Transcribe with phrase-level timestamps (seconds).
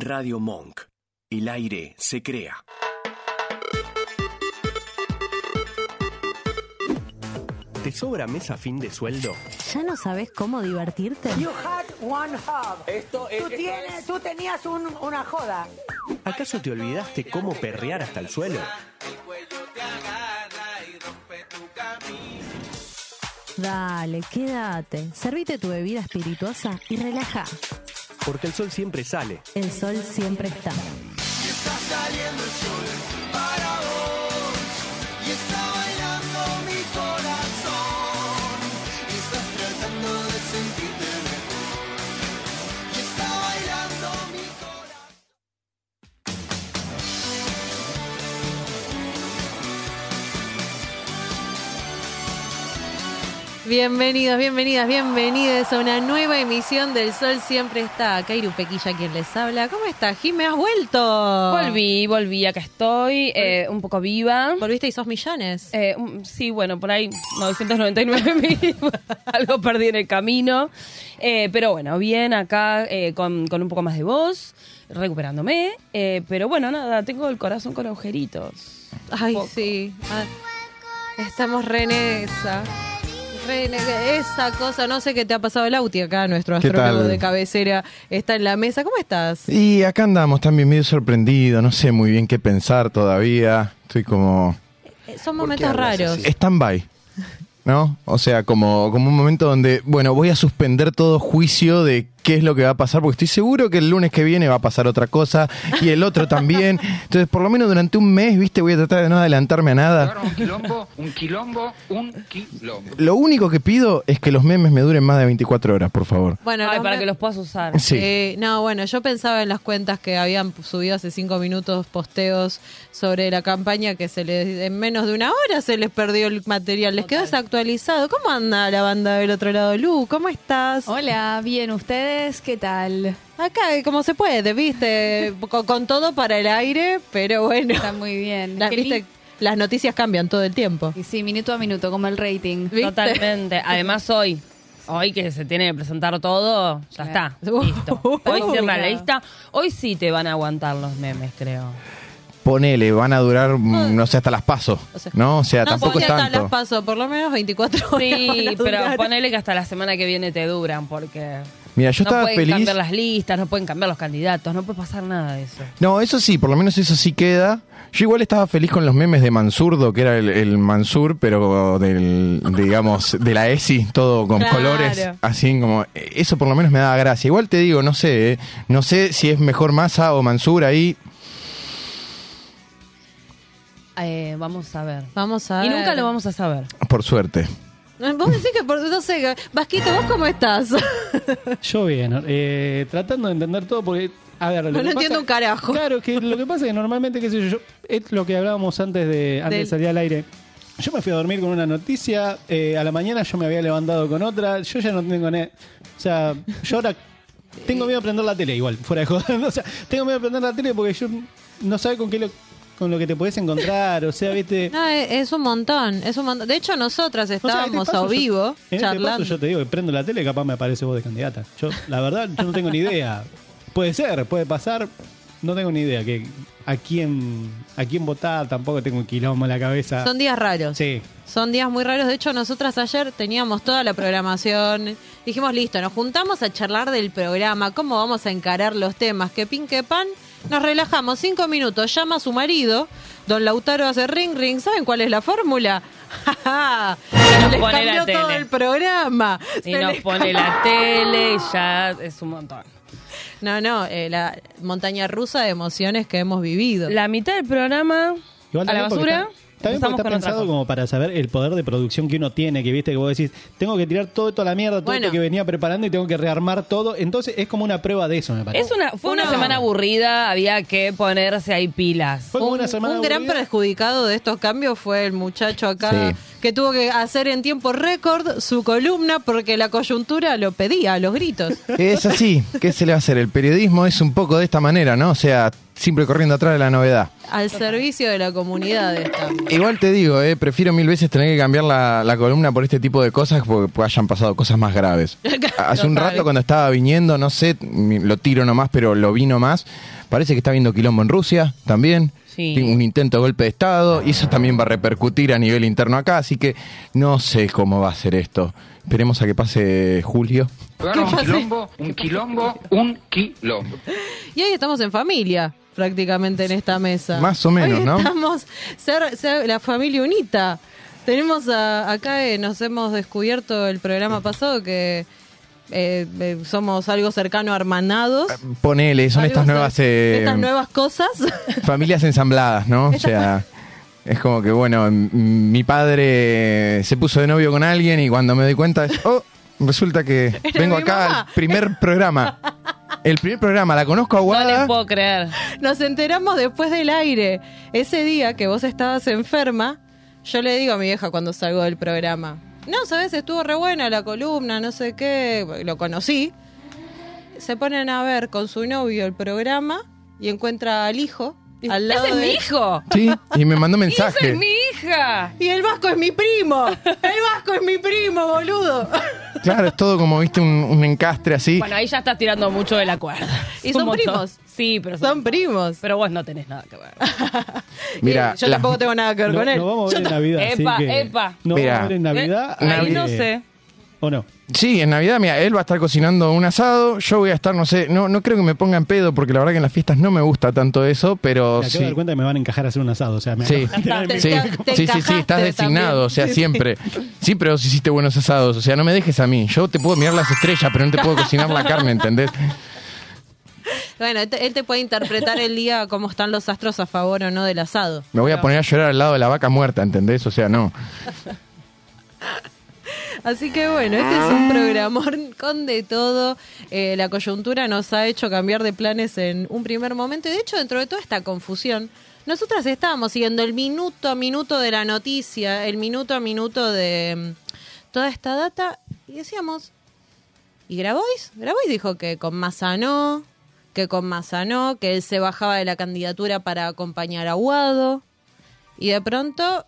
[0.00, 0.80] Radio Monk.
[1.30, 2.56] El aire se crea.
[7.84, 9.34] ¿Te sobra mes a fin de sueldo?
[9.74, 11.30] ¿Ya no sabes cómo divertirte?
[11.38, 12.78] You had one hub.
[12.86, 15.66] Esto es- tú, esto tienes, es- tú tenías un- una joda.
[16.24, 18.60] ¿Acaso te olvidaste cómo perrear hasta el suelo?
[23.56, 25.10] Dale, quédate.
[25.14, 27.44] Servite tu bebida espirituosa y relaja.
[28.24, 29.40] Porque el sol siempre sale.
[29.54, 30.72] El sol siempre está.
[53.70, 58.20] Bienvenidos, bienvenidas, bienvenidos a una nueva emisión del Sol Siempre Está.
[58.24, 59.68] Kairu Pequilla quien les habla.
[59.68, 60.46] ¿Cómo estás, Jimé?
[60.46, 61.52] ¿Has vuelto?
[61.52, 64.56] Volví, volví, acá estoy, eh, un poco viva.
[64.58, 65.70] ¿Volviste y sos millones?
[65.72, 68.76] Eh, sí, bueno, por ahí 999 mil,
[69.26, 70.68] algo perdí en el camino.
[71.20, 74.52] Eh, pero bueno, bien acá con, con un poco más de voz,
[74.88, 75.74] recuperándome.
[75.92, 78.88] Eh, pero bueno, nada, tengo el corazón con agujeritos.
[79.12, 79.94] Ay, sí.
[80.10, 80.24] Ah,
[81.18, 82.64] estamos re en esa.
[83.54, 84.86] Esa cosa.
[84.86, 87.08] No sé qué te ha pasado el Auti acá, nuestro ¿Qué astrólogo tal?
[87.08, 87.84] de cabecera.
[88.08, 88.84] Está en la mesa.
[88.84, 89.48] ¿Cómo estás?
[89.48, 93.72] Y acá andamos también medio sorprendido, no sé muy bien qué pensar todavía.
[93.82, 94.56] Estoy como
[95.06, 96.18] Eh, Son momentos raros.
[96.24, 96.84] stand-by,
[97.64, 97.96] ¿no?
[98.04, 102.34] O sea, como, como un momento donde, bueno, voy a suspender todo juicio de qué
[102.36, 104.56] es lo que va a pasar, porque estoy seguro que el lunes que viene va
[104.56, 105.48] a pasar otra cosa
[105.80, 106.78] y el otro también.
[107.02, 108.60] Entonces, por lo menos durante un mes, ¿viste?
[108.62, 110.14] Voy a tratar de no adelantarme a nada.
[110.22, 112.90] un quilombo, un quilombo, un quilombo.
[112.96, 116.04] Lo único que pido es que los memes me duren más de 24 horas, por
[116.04, 116.36] favor.
[116.44, 117.78] Bueno, Ay, para me- que los puedas usar.
[117.80, 117.96] Sí.
[117.98, 122.60] Eh, no, bueno, yo pensaba en las cuentas que habían subido hace cinco minutos posteos
[122.92, 126.42] sobre la campaña que se les en menos de una hora se les perdió el
[126.46, 128.08] material, les quedó desactualizado.
[128.08, 129.76] ¿Cómo anda la banda del otro lado?
[129.76, 130.88] Lu, ¿cómo estás?
[130.88, 132.09] Hola, bien, ¿ustedes
[132.44, 133.14] qué tal?
[133.38, 138.16] Acá, como se puede, viste, con, con todo para el aire, pero bueno, Está muy
[138.16, 138.58] bien.
[138.70, 139.04] viste,
[139.38, 140.92] las noticias cambian todo el tiempo.
[140.96, 142.68] Y sí, minuto a minuto, como el rating.
[142.70, 142.82] ¿Viste?
[142.82, 143.62] Totalmente.
[143.64, 144.40] Además, hoy,
[144.86, 147.36] hoy que se tiene que presentar todo, ya está.
[147.40, 148.00] Listo.
[148.24, 149.22] Hoy cierra la lista.
[149.52, 151.64] Hoy sí te van a aguantar los memes, creo.
[152.42, 155.38] Ponele, van a durar, mm, no sé, hasta las paso, O sea, ¿no?
[155.38, 156.40] O sea, no, tampoco es hasta tanto.
[156.42, 157.98] las paso, por lo menos 24 horas.
[158.00, 161.38] Sí, pero ponele que hasta la semana que viene te duran, porque
[161.76, 162.54] Mira, yo no estaba pueden feliz.
[162.54, 165.62] cambiar las listas, no pueden cambiar los candidatos, no puede pasar nada de eso.
[165.80, 167.60] No, eso sí, por lo menos eso sí queda.
[167.92, 171.78] Yo igual estaba feliz con los memes de Mansurdo, que era el, el Mansur, pero
[171.80, 174.56] del, digamos, de la ESI, todo con Claro.
[174.56, 177.26] colores, así como, eso por lo menos me daba gracia.
[177.28, 178.38] Igual te digo, no sé, ¿eh?
[178.68, 180.96] no sé si es mejor Massa o Mansur ahí.
[184.02, 185.04] Eh, vamos a ver.
[185.14, 185.78] Vamos a Y ver.
[185.78, 186.64] nunca lo vamos a saber.
[186.88, 187.46] Por suerte.
[187.98, 190.70] Vos decís que por no sé, Vasquito, ¿vos cómo estás?
[191.62, 195.20] Yo bien, eh, tratando de entender todo porque, a ver, lo No que pasa- entiendo
[195.20, 195.72] un carajo.
[195.72, 198.38] Claro, que lo que pasa es que normalmente, qué sé yo, yo, es lo que
[198.38, 200.24] hablábamos antes de antes Del- de salir al aire.
[200.78, 203.60] Yo me fui a dormir con una noticia, eh, a la mañana yo me había
[203.60, 205.30] levantado con otra, yo ya no tengo...
[205.30, 205.50] ne-
[205.94, 206.94] O sea, yo ahora
[207.66, 209.44] tengo miedo de prender la tele igual, fuera de joder.
[209.44, 211.06] O sea, tengo miedo de prender la tele porque yo
[211.60, 212.30] no sabe con qué lo,
[212.80, 214.70] con lo que te puedes encontrar, o sea, viste...
[214.72, 216.48] No, es, es un montón, es un montón.
[216.48, 219.08] De hecho, nosotras O sea, estábamos este paso a yo- vivo en este charlando.
[219.18, 221.44] paso yo te digo que prendo la tele y capaz me aparece vos de candidata.
[221.60, 223.22] Yo, la verdad, yo no tengo ni idea.
[223.72, 224.88] Puede ser, puede pasar.
[225.42, 226.26] No tengo ni idea que
[226.66, 230.04] a quién a quién votar, tampoco tengo un quilombo en la cabeza.
[230.04, 230.76] Son días raros.
[230.76, 231.00] Sí.
[231.26, 232.06] Son días muy raros.
[232.08, 234.96] De hecho, nosotras ayer teníamos toda la programación.
[235.24, 239.46] Dijimos, listo, nos juntamos a charlar del programa, cómo vamos a encarar los temas, que
[239.46, 240.06] pin, que pan.
[240.48, 242.88] Nos relajamos cinco minutos, llama a su marido,
[243.26, 244.60] don Lautaro hace ring, ring.
[244.60, 245.82] ¿Saben cuál es la fórmula?
[246.44, 248.38] ¡Ja, Y nos Les pone la cambió todo tele.
[248.38, 249.38] el programa.
[249.58, 252.62] Y Se nos les pone la tele y ya es un montón.
[253.40, 256.90] No, no, eh, la montaña rusa de emociones que hemos vivido.
[256.90, 258.14] La mitad del programa
[258.52, 259.28] Igual a la también porque basura.
[259.60, 262.72] También con está pensado como para saber el poder de producción que uno tiene, que
[262.72, 265.06] viste que vos decís, tengo que tirar todo esto a la mierda, todo Bueno.
[265.06, 266.96] esto que venía preparando y tengo que rearmar todo.
[266.96, 268.64] Entonces es como una prueba de eso, me parece.
[268.64, 272.24] Es una, fue una Una- semana aburrida, había que ponerse ahí pilas.
[272.24, 275.90] Fue como un, una semana un gran perjudicado de estos cambios fue el muchacho acá
[275.90, 276.16] Sí.
[276.40, 280.98] que tuvo que hacer en tiempo récord su columna porque la coyuntura lo pedía a
[280.98, 281.54] los gritos.
[281.78, 283.18] Es así, ¿qué se le va a hacer?
[283.18, 285.10] El periodismo es un poco de esta manera, ¿no?
[285.10, 287.08] O sea, siempre corriendo atrás de la novedad.
[287.30, 289.50] Al servicio de la comunidad estamos.
[289.50, 292.78] Igual te digo, eh, prefiero mil veces tener que cambiar la, la columna por este
[292.78, 295.16] tipo de cosas porque hayan pasado cosas más graves.
[295.58, 299.64] Hace un rato cuando estaba viniendo, no sé, lo tiro nomás, pero lo vi nomás.
[300.10, 302.12] Parece que está viendo quilombo en Rusia también.
[302.26, 302.54] Sí.
[302.60, 305.96] Un intento de golpe de Estado y eso también va a repercutir a nivel interno
[305.96, 306.54] acá, así que
[306.94, 308.52] no sé cómo va a ser esto.
[308.84, 310.46] Esperemos a que pase julio.
[310.78, 313.76] Bueno, un quilombo, un quilombo, un quilombo.
[314.34, 317.20] Y hoy estamos en familia, prácticamente en esta mesa.
[317.20, 317.98] Más o menos, Hoy ¿no?
[317.98, 318.46] Estamos
[318.78, 320.58] ser, ser la familia unita.
[321.04, 325.04] Tenemos a- acá, eh, nos hemos descubierto el programa pasado que
[325.72, 328.32] eh, eh, somos algo cercano a hermanados.
[328.60, 331.08] Ponele, son estas nuevas eh, estas nuevas cosas.
[331.64, 332.88] familias ensambladas, ¿no?
[332.88, 333.44] O sea,
[334.04, 338.44] es como que, bueno, mi padre se puso de novio con alguien y cuando me
[338.44, 339.22] doy cuenta es, oh,
[339.60, 341.20] resulta que vengo acá mamá.
[341.20, 342.38] al primer programa.
[343.02, 345.28] El primer programa, la conozco a No les puedo creer.
[345.60, 347.40] Nos enteramos después del aire.
[347.72, 349.78] Ese día que vos estabas enferma,
[350.24, 352.36] yo le digo a mi vieja cuando salgo del programa,
[352.66, 356.32] no, sabes, estuvo re buena la columna, no sé qué, lo conocí.
[357.38, 359.80] Se ponen a ver con su novio el programa
[360.20, 361.36] y encuentra al hijo
[361.68, 362.82] al lado ¡Ese es de mi hijo!
[362.92, 364.30] Sí, y me mandó ¡Esa mensaje.
[364.30, 365.34] es mi hija!
[365.38, 366.68] Y el Vasco es mi primo.
[366.68, 368.88] El Vasco es mi primo, boludo.
[369.42, 371.58] Claro, es todo como, viste, un, un encastre así.
[371.58, 373.26] Bueno, ahí ya estás tirando mucho de la cuerda.
[373.62, 374.38] Y son primos.
[374.60, 375.78] Sí, pero son, Son primos.
[375.80, 376.92] Pero vos no tenés nada que ver.
[378.02, 379.56] Mira, Y yo la- tampoco tengo nada que ver No, con él.
[379.58, 380.42] nos vamos a ver Yo en Navidad.
[380.52, 381.34] así Epa, que- epa.
[381.44, 381.72] Nos Mira.
[381.72, 382.56] vamos a ver en Navidad.
[382.60, 383.42] Eh, ahí eh, no sé.
[384.02, 384.24] ¿O no?
[384.54, 387.54] Sí, en Navidad, mira, él va a estar cocinando un asado, yo voy a estar,
[387.54, 389.62] no sé, no, no creo que me ponga en pedo porque la verdad que en
[389.62, 391.78] las fiestas no me gusta tanto eso, pero Me acabo sí.
[391.78, 393.16] de dar cuenta que me van a encajar a hacer un asado.
[393.16, 393.66] O sea, me Sí,
[394.18, 394.30] sí,
[394.64, 396.06] te sí, sí, estás designado, también.
[396.06, 396.34] o sea, Sí, sí.
[396.36, 396.78] siempre.
[397.20, 399.46] Siempre vos hiciste buenos asados, o sea, no me dejes a mí.
[399.48, 402.30] Yo te puedo mirar las estrellas, pero no te puedo cocinar la carne, ¿entendés?
[403.98, 407.44] Bueno, él te, puede interpretar el día cómo están los astros a favor o no
[407.44, 408.02] del asado.
[408.12, 410.26] Me voy a poner a llorar al lado de la vaca muerta, ¿entendés?
[410.26, 410.72] O sea, no.
[413.22, 416.38] Así que bueno, este es un programón con de todo.
[416.70, 420.28] Eh, la coyuntura nos ha hecho cambiar de planes en un primer momento.
[420.28, 421.90] Y de hecho, dentro de toda esta confusión,
[422.26, 427.34] nosotras estábamos siguiendo el minuto a minuto de la noticia, el minuto a minuto de
[427.36, 428.78] mm, toda esta data.
[429.06, 429.72] Y decíamos,
[430.68, 431.32] ¿y Grabois?
[431.34, 433.22] Grabois dijo que con Massa no,
[433.80, 438.02] que con Massa no, que él se bajaba de la candidatura para acompañar a Guado.
[438.78, 439.64] Y de pronto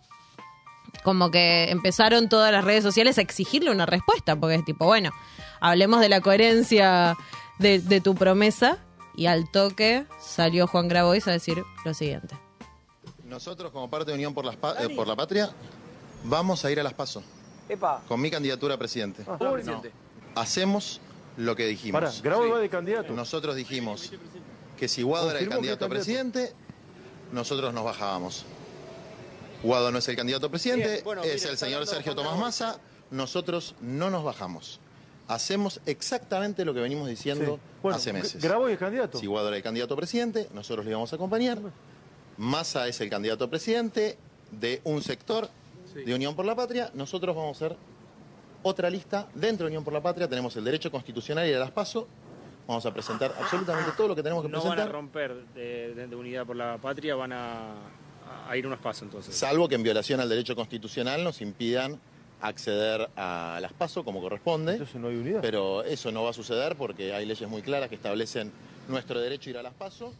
[1.03, 5.11] como que empezaron todas las redes sociales a exigirle una respuesta, porque es tipo, bueno,
[5.59, 7.17] hablemos de la coherencia
[7.59, 8.77] de, de tu promesa,
[9.15, 12.35] y al toque salió Juan Grabois a decir lo siguiente.
[13.25, 15.49] Nosotros, como parte de Unión por, las Pa- eh, por la Patria,
[16.23, 17.21] vamos a ir a las PASO
[18.07, 19.23] con mi candidatura a presidente.
[19.39, 19.81] No.
[20.35, 20.99] Hacemos
[21.37, 22.21] lo que dijimos.
[22.21, 23.13] Grabo va de candidato.
[23.13, 24.11] Nosotros dijimos
[24.77, 25.89] que si Guado era el candidato a candidato.
[25.89, 26.53] presidente,
[27.31, 28.45] nosotros nos bajábamos.
[29.63, 32.37] Guado no es el candidato a presidente, Bien, bueno, es mire, el señor Sergio Tomás.
[32.37, 32.79] Massa,
[33.11, 34.79] nosotros no nos bajamos.
[35.27, 37.61] Hacemos exactamente lo que venimos diciendo Sí.
[37.81, 38.41] Bueno, hace meses.
[38.41, 39.19] Grabo es candidato.
[39.19, 41.59] Si Guado era el candidato a presidente, nosotros le íbamos a acompañar.
[42.37, 44.17] Massa es el candidato a presidente
[44.51, 45.49] de un sector
[45.93, 46.91] de Unión por la Patria.
[46.93, 47.77] Nosotros vamos a ser
[48.63, 50.27] otra lista dentro de Unión por la Patria.
[50.27, 52.07] Tenemos el derecho constitucional y ir a las paso.
[52.67, 54.91] Vamos a presentar absolutamente todo lo que tenemos que No van a presentar.
[54.93, 57.73] romper de, de- de unidad por la patria, van a,
[58.47, 59.35] a ir unos pasos entonces.
[59.35, 61.99] Salvo que en violación al derecho constitucional nos impidan
[62.39, 64.73] acceder a las paso como corresponde.
[64.73, 65.41] Entonces no hay unidad.
[65.41, 68.51] Pero eso no va a suceder porque hay leyes muy claras que establecen
[68.87, 70.13] nuestro derecho a ir a las paso.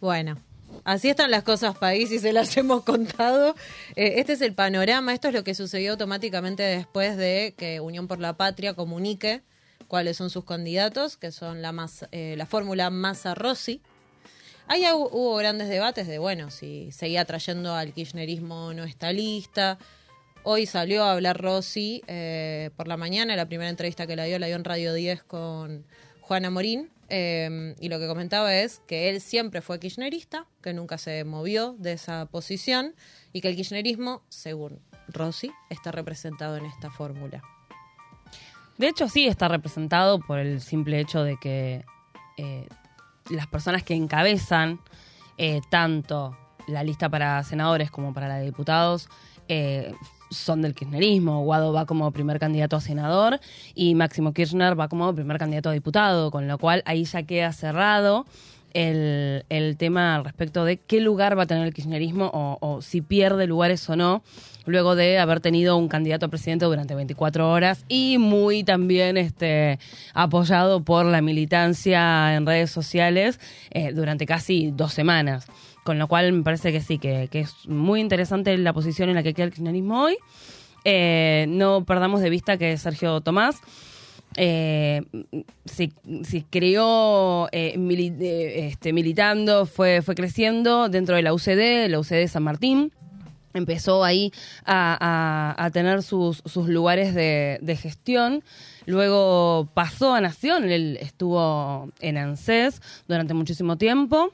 [0.00, 0.36] Bueno,
[0.84, 3.54] así están las cosas, país, y se las hemos contado.
[3.96, 8.08] Eh, este es el panorama, esto es lo que sucedió automáticamente después de que Unión
[8.08, 9.42] por la Patria comunique
[9.88, 13.80] cuáles son sus candidatos, que son la, Massa- eh, la fórmula Massa-Rossi.
[14.66, 19.78] Ahí hu- hubo grandes debates de, bueno, si seguía trayendo al kirchnerismo no está lista.
[20.42, 24.38] Hoy salió a hablar Rossi eh, por la mañana, la primera entrevista que la dio,
[24.38, 25.84] la dio en Radio 10 con
[26.22, 26.90] Juana Morín.
[27.08, 31.74] Eh, y lo que comentaba es que él siempre fue kirchnerista, que nunca se movió
[31.78, 32.94] de esa posición
[33.32, 37.42] y que el kirchnerismo, según Rossi, está representado en esta fórmula.
[38.78, 41.84] De hecho, sí está representado por el simple hecho de que
[42.36, 42.66] eh,
[43.30, 44.80] las personas que encabezan
[45.38, 49.08] eh, tanto la lista para senadores como para la de diputados
[49.48, 49.94] eh,
[50.36, 51.42] son del kirchnerismo.
[51.44, 53.40] Guado va como primer candidato a senador
[53.74, 57.52] y Máximo Kirchner va como primer candidato a diputado, con lo cual ahí ya queda
[57.52, 58.26] cerrado
[58.74, 63.00] el, el tema respecto de qué lugar va a tener el kirchnerismo o, o si
[63.00, 64.22] pierde lugares o no,
[64.66, 69.78] luego de haber tenido un candidato a presidente durante 24 horas y muy también este,
[70.12, 75.46] apoyado por la militancia en redes sociales eh, durante casi dos semanas.
[75.84, 79.14] Con lo cual me parece que sí, que, que es muy interesante la posición en
[79.14, 80.16] la que queda el kirchnerismo hoy.
[80.84, 83.60] Eh, no perdamos de vista que Sergio Tomás
[84.36, 85.02] eh,
[85.64, 85.92] se,
[86.24, 92.26] se creó eh, eh, este, militando, fue, fue creciendo dentro de la UCD, la UCD
[92.28, 92.92] San Martín.
[93.52, 94.32] Empezó ahí
[94.64, 98.42] a, a- tener sus, sus lugares de gestión.
[98.86, 104.32] Luego pasó a Nación, él estuvo en ANSES durante muchísimo tiempo.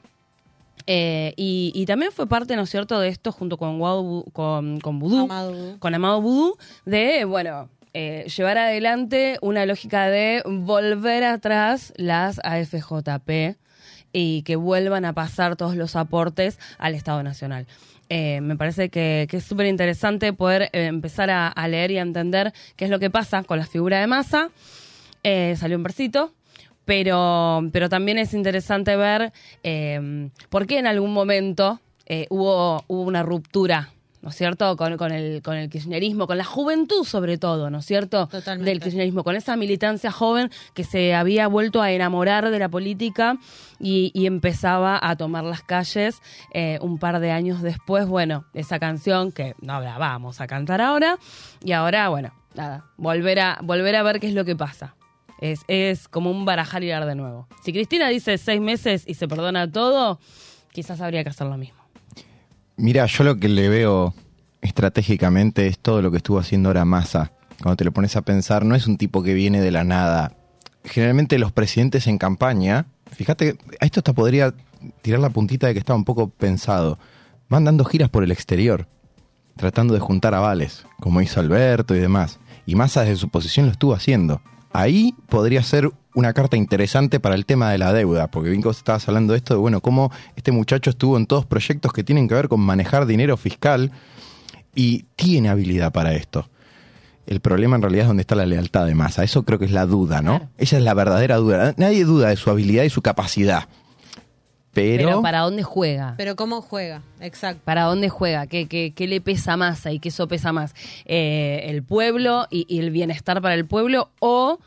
[0.87, 4.79] Eh, y, y también fue parte, ¿no es cierto?, de esto junto con, Guau- con,
[4.79, 11.23] con Vudú, Amado con Amado Vudú, de, bueno, eh, llevar adelante una lógica de volver
[11.23, 13.57] atrás las AFJP
[14.13, 17.67] y que vuelvan a pasar todos los aportes al Estado Nacional.
[18.09, 21.97] Eh, me parece que, que es súper interesante poder eh, empezar a, a leer y
[21.97, 24.49] a entender qué es lo que pasa con la figura de masa.
[25.23, 26.33] Salió un versito,
[26.91, 29.31] pero, pero también es interesante ver
[29.63, 34.97] eh, por qué en algún momento eh, hubo, hubo una ruptura, ¿no es cierto?, con,
[34.97, 38.69] con, el, con el kirchnerismo, con la juventud sobre todo, ¿no es cierto?, Totalmente.
[38.69, 43.37] del kirchnerismo, con esa militancia joven que se había vuelto a enamorar de la política
[43.79, 46.21] y, y empezaba a tomar las calles
[46.53, 50.81] eh, un par de años después, bueno, esa canción que no la vamos a cantar
[50.81, 51.17] ahora,
[51.63, 54.93] y ahora, bueno, nada, volver a, volver a ver qué es lo que pasa.
[55.41, 57.47] Es, es como un barajar y dar de nuevo.
[57.63, 60.19] Si Cristina dice seis meses y se perdona todo,
[60.71, 61.81] quizás habría que hacer lo mismo.
[62.77, 64.13] Mira, yo lo que le veo
[64.61, 67.31] estratégicamente es todo lo que estuvo haciendo ahora Massa.
[67.61, 70.35] Cuando te lo pones a pensar, no es un tipo que viene de la nada.
[70.83, 74.53] Generalmente los presidentes en campaña, fíjate, a esto hasta podría
[75.01, 76.97] tirar la puntita de que estaba un poco pensado.
[77.49, 78.87] Van dando giras por el exterior,
[79.57, 82.39] tratando de juntar avales, como hizo Alberto y demás.
[82.65, 84.41] Y Massa desde su posición lo estuvo haciendo.
[84.73, 88.67] Ahí podría ser una carta interesante para el tema de la deuda, porque bien que
[88.67, 92.03] vos estabas hablando de esto, de bueno, cómo este muchacho estuvo en todos proyectos que
[92.03, 93.91] tienen que ver con manejar dinero fiscal
[94.75, 96.49] y tiene habilidad para esto.
[97.27, 99.23] El problema en realidad es donde está la lealtad de Massa.
[99.23, 100.49] Eso creo que es la duda, ¿no?
[100.57, 101.73] Esa es la verdadera duda.
[101.77, 103.69] Nadie duda de su habilidad y su capacidad.
[104.73, 106.13] Pero, Pero ¿para dónde juega?
[106.17, 107.61] Pero cómo juega, exacto.
[107.65, 108.47] ¿Para dónde juega?
[108.47, 110.73] ¿Qué, qué, qué le pesa más y qué eso pesa más?
[111.05, 114.59] Eh, ¿El pueblo y, y el bienestar para el pueblo o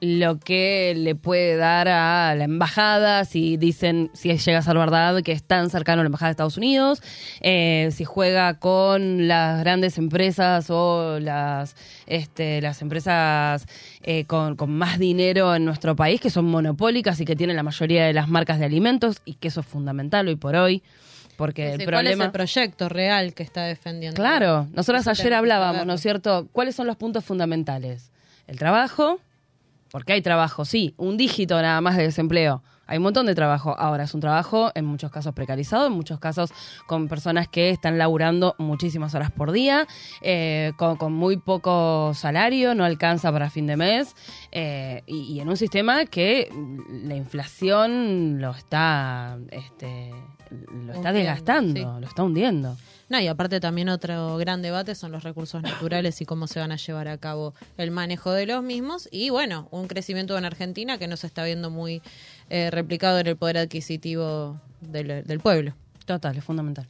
[0.00, 5.22] lo que le puede dar a la embajada si dicen, si llega a ser verdad
[5.22, 7.02] que es tan cercano a la embajada de Estados Unidos,
[7.40, 11.76] eh, si juega con las grandes empresas o las,
[12.06, 13.66] este, las empresas
[14.02, 17.62] eh, con, con más dinero en nuestro país que son monopólicas y que tienen la
[17.62, 20.82] mayoría de las marcas de alimentos y que eso es fundamental hoy por hoy.
[21.36, 22.24] Porque el Sí, ¿Cuál es problema...
[22.24, 24.16] el proyecto real que está defendiendo?
[24.16, 25.84] Claro, nosotros Eso ayer hablábamos.
[25.86, 26.48] ¿no es cierto?
[26.52, 28.10] ¿Cuáles son los puntos fundamentales?
[28.46, 29.20] El trabajo,
[29.90, 32.62] porque hay trabajo, sí, un dígito nada más de desempleo.
[32.88, 33.74] Hay un montón de trabajo.
[33.76, 36.52] Ahora es un trabajo en muchos casos precarizado, en muchos casos
[36.86, 39.88] con personas que están laburando muchísimas horas por día,
[40.22, 44.14] eh, con, con muy poco salario, no alcanza para fin de mes,
[44.52, 46.48] eh, y, y en un sistema que
[46.88, 50.12] la inflación lo está, este,
[50.50, 52.00] lo está Hundiendo, desgastando, sí.
[52.00, 52.76] lo está hundiendo.
[53.08, 56.72] No, y aparte también otro gran debate son los recursos naturales y cómo se van
[56.72, 59.08] a llevar a cabo el manejo de los mismos.
[59.12, 62.02] Y bueno, un crecimiento en Argentina que no se está viendo muy
[62.50, 65.74] eh, replicado en el poder adquisitivo del, del pueblo.
[66.04, 66.86] Total, es fundamental.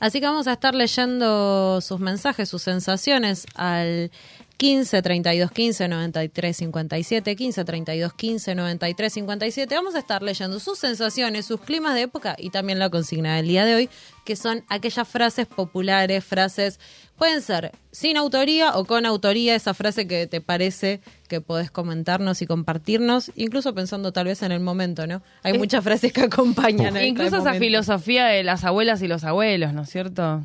[0.00, 4.10] Así que vamos a estar leyendo sus mensajes, sus sensaciones al
[4.60, 9.74] 15 32 15 93 57, 15 32 15 93 57.
[9.74, 13.48] Vamos a estar leyendo sus sensaciones, sus climas de época y también la consigna del
[13.48, 13.88] día de hoy,
[14.26, 16.78] que son aquellas frases populares, frases,
[17.16, 22.42] pueden ser sin autoría o con autoría, esa frase que te parece que podés comentarnos
[22.42, 25.22] y compartirnos, incluso pensando tal vez en el momento, ¿no?
[25.42, 27.60] Hay muchas frases que acompañan a este Incluso esa momento.
[27.60, 30.44] filosofía de las abuelas y los abuelos, ¿no es cierto?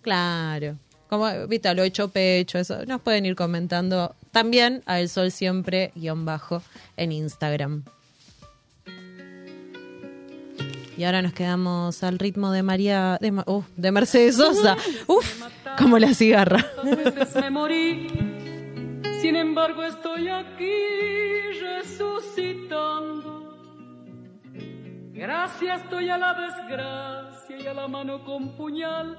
[0.00, 0.78] Claro.
[1.12, 2.86] Como, lo hecho pecho, eso.
[2.86, 6.62] Nos pueden ir comentando también a El Sol Siempre, guion bajo,
[6.96, 7.82] en Instagram.
[10.96, 14.78] Y ahora nos quedamos al ritmo de María, de, uh, de Mercedes Sosa.
[15.06, 15.42] Uf,
[15.76, 16.64] como la cigarra.
[16.82, 18.06] veces me morí,
[19.20, 20.72] sin embargo estoy aquí
[21.60, 23.32] resucitando.
[25.12, 29.18] Gracias estoy a la desgracia y a la mano con puñal,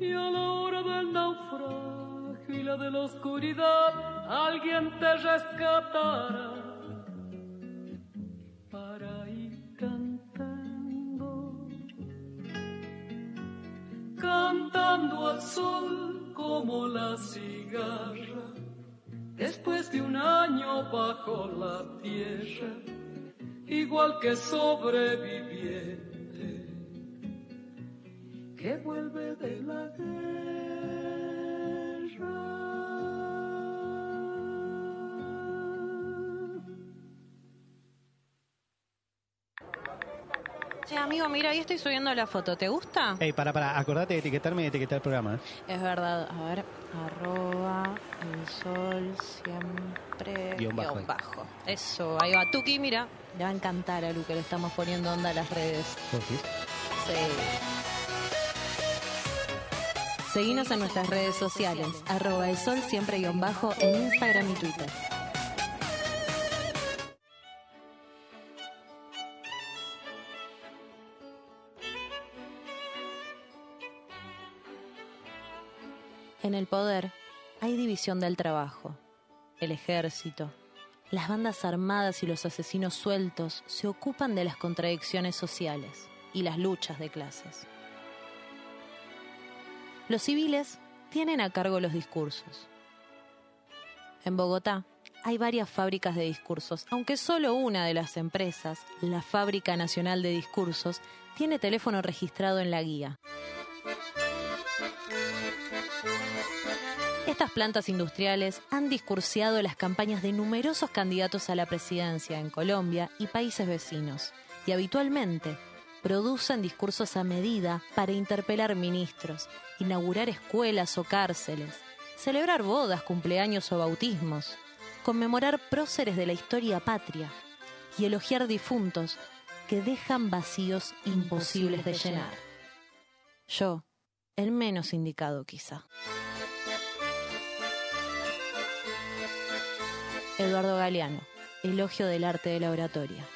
[0.00, 6.54] Y a la hora del naufragio y la de la oscuridad, alguien te rescatará.
[8.70, 11.28] Para ir cantando,
[14.18, 18.54] cantando al sol como la cigarra,
[19.36, 22.72] después de un año bajo la tierra,
[23.66, 25.99] igual que sobreviviente
[28.60, 30.20] que vuelve de la guerra.
[40.86, 42.56] Che, amigo, mira, ahí estoy subiendo la foto.
[42.56, 43.16] ¿Te gusta?
[43.18, 45.36] Ey, para, para, acordate de etiquetarme y etiquetar el programa.
[45.36, 45.38] ¿eh?
[45.68, 46.28] Es verdad.
[46.28, 46.64] A ver,
[47.06, 51.46] arroba el sol siempre Guión bajo.
[51.64, 52.42] Eso, ahí va.
[52.50, 53.06] Tuki, mira.
[53.38, 55.96] Le va a encantar a Lu que le estamos poniendo onda a las redes.
[57.06, 57.79] Sí.
[60.32, 64.88] Seguinos en nuestras redes sociales, arroba el sol siempre guion bajo en Instagram y Twitter.
[76.44, 77.10] En el poder
[77.60, 78.96] hay división del trabajo.
[79.58, 80.52] El ejército,
[81.10, 86.56] las bandas armadas y los asesinos sueltos se ocupan de las contradicciones sociales y las
[86.56, 87.66] luchas de clases.
[90.10, 92.66] Los civiles tienen a cargo los discursos.
[94.24, 94.84] En Bogotá
[95.22, 100.30] hay varias fábricas de discursos, aunque solo una de las empresas, la Fábrica Nacional de
[100.30, 101.00] Discursos,
[101.36, 103.20] tiene teléfono registrado en la guía.
[107.28, 113.10] Estas plantas industriales han discursiado las campañas de numerosos candidatos a la presidencia en Colombia
[113.20, 114.32] y países vecinos,
[114.66, 115.56] y habitualmente
[116.02, 121.78] producen discursos a medida para interpelar ministros, inaugurar escuelas o cárceles,
[122.16, 124.56] celebrar bodas, cumpleaños o bautismos,
[125.04, 127.30] conmemorar próceres de la historia patria
[127.98, 129.18] y elogiar difuntos
[129.68, 132.34] que dejan vacíos imposibles de llenar.
[133.46, 133.84] Yo,
[134.36, 135.86] el menos indicado quizá.
[140.38, 141.20] Eduardo Galeano,
[141.62, 143.26] Elogio del arte de la oratoria.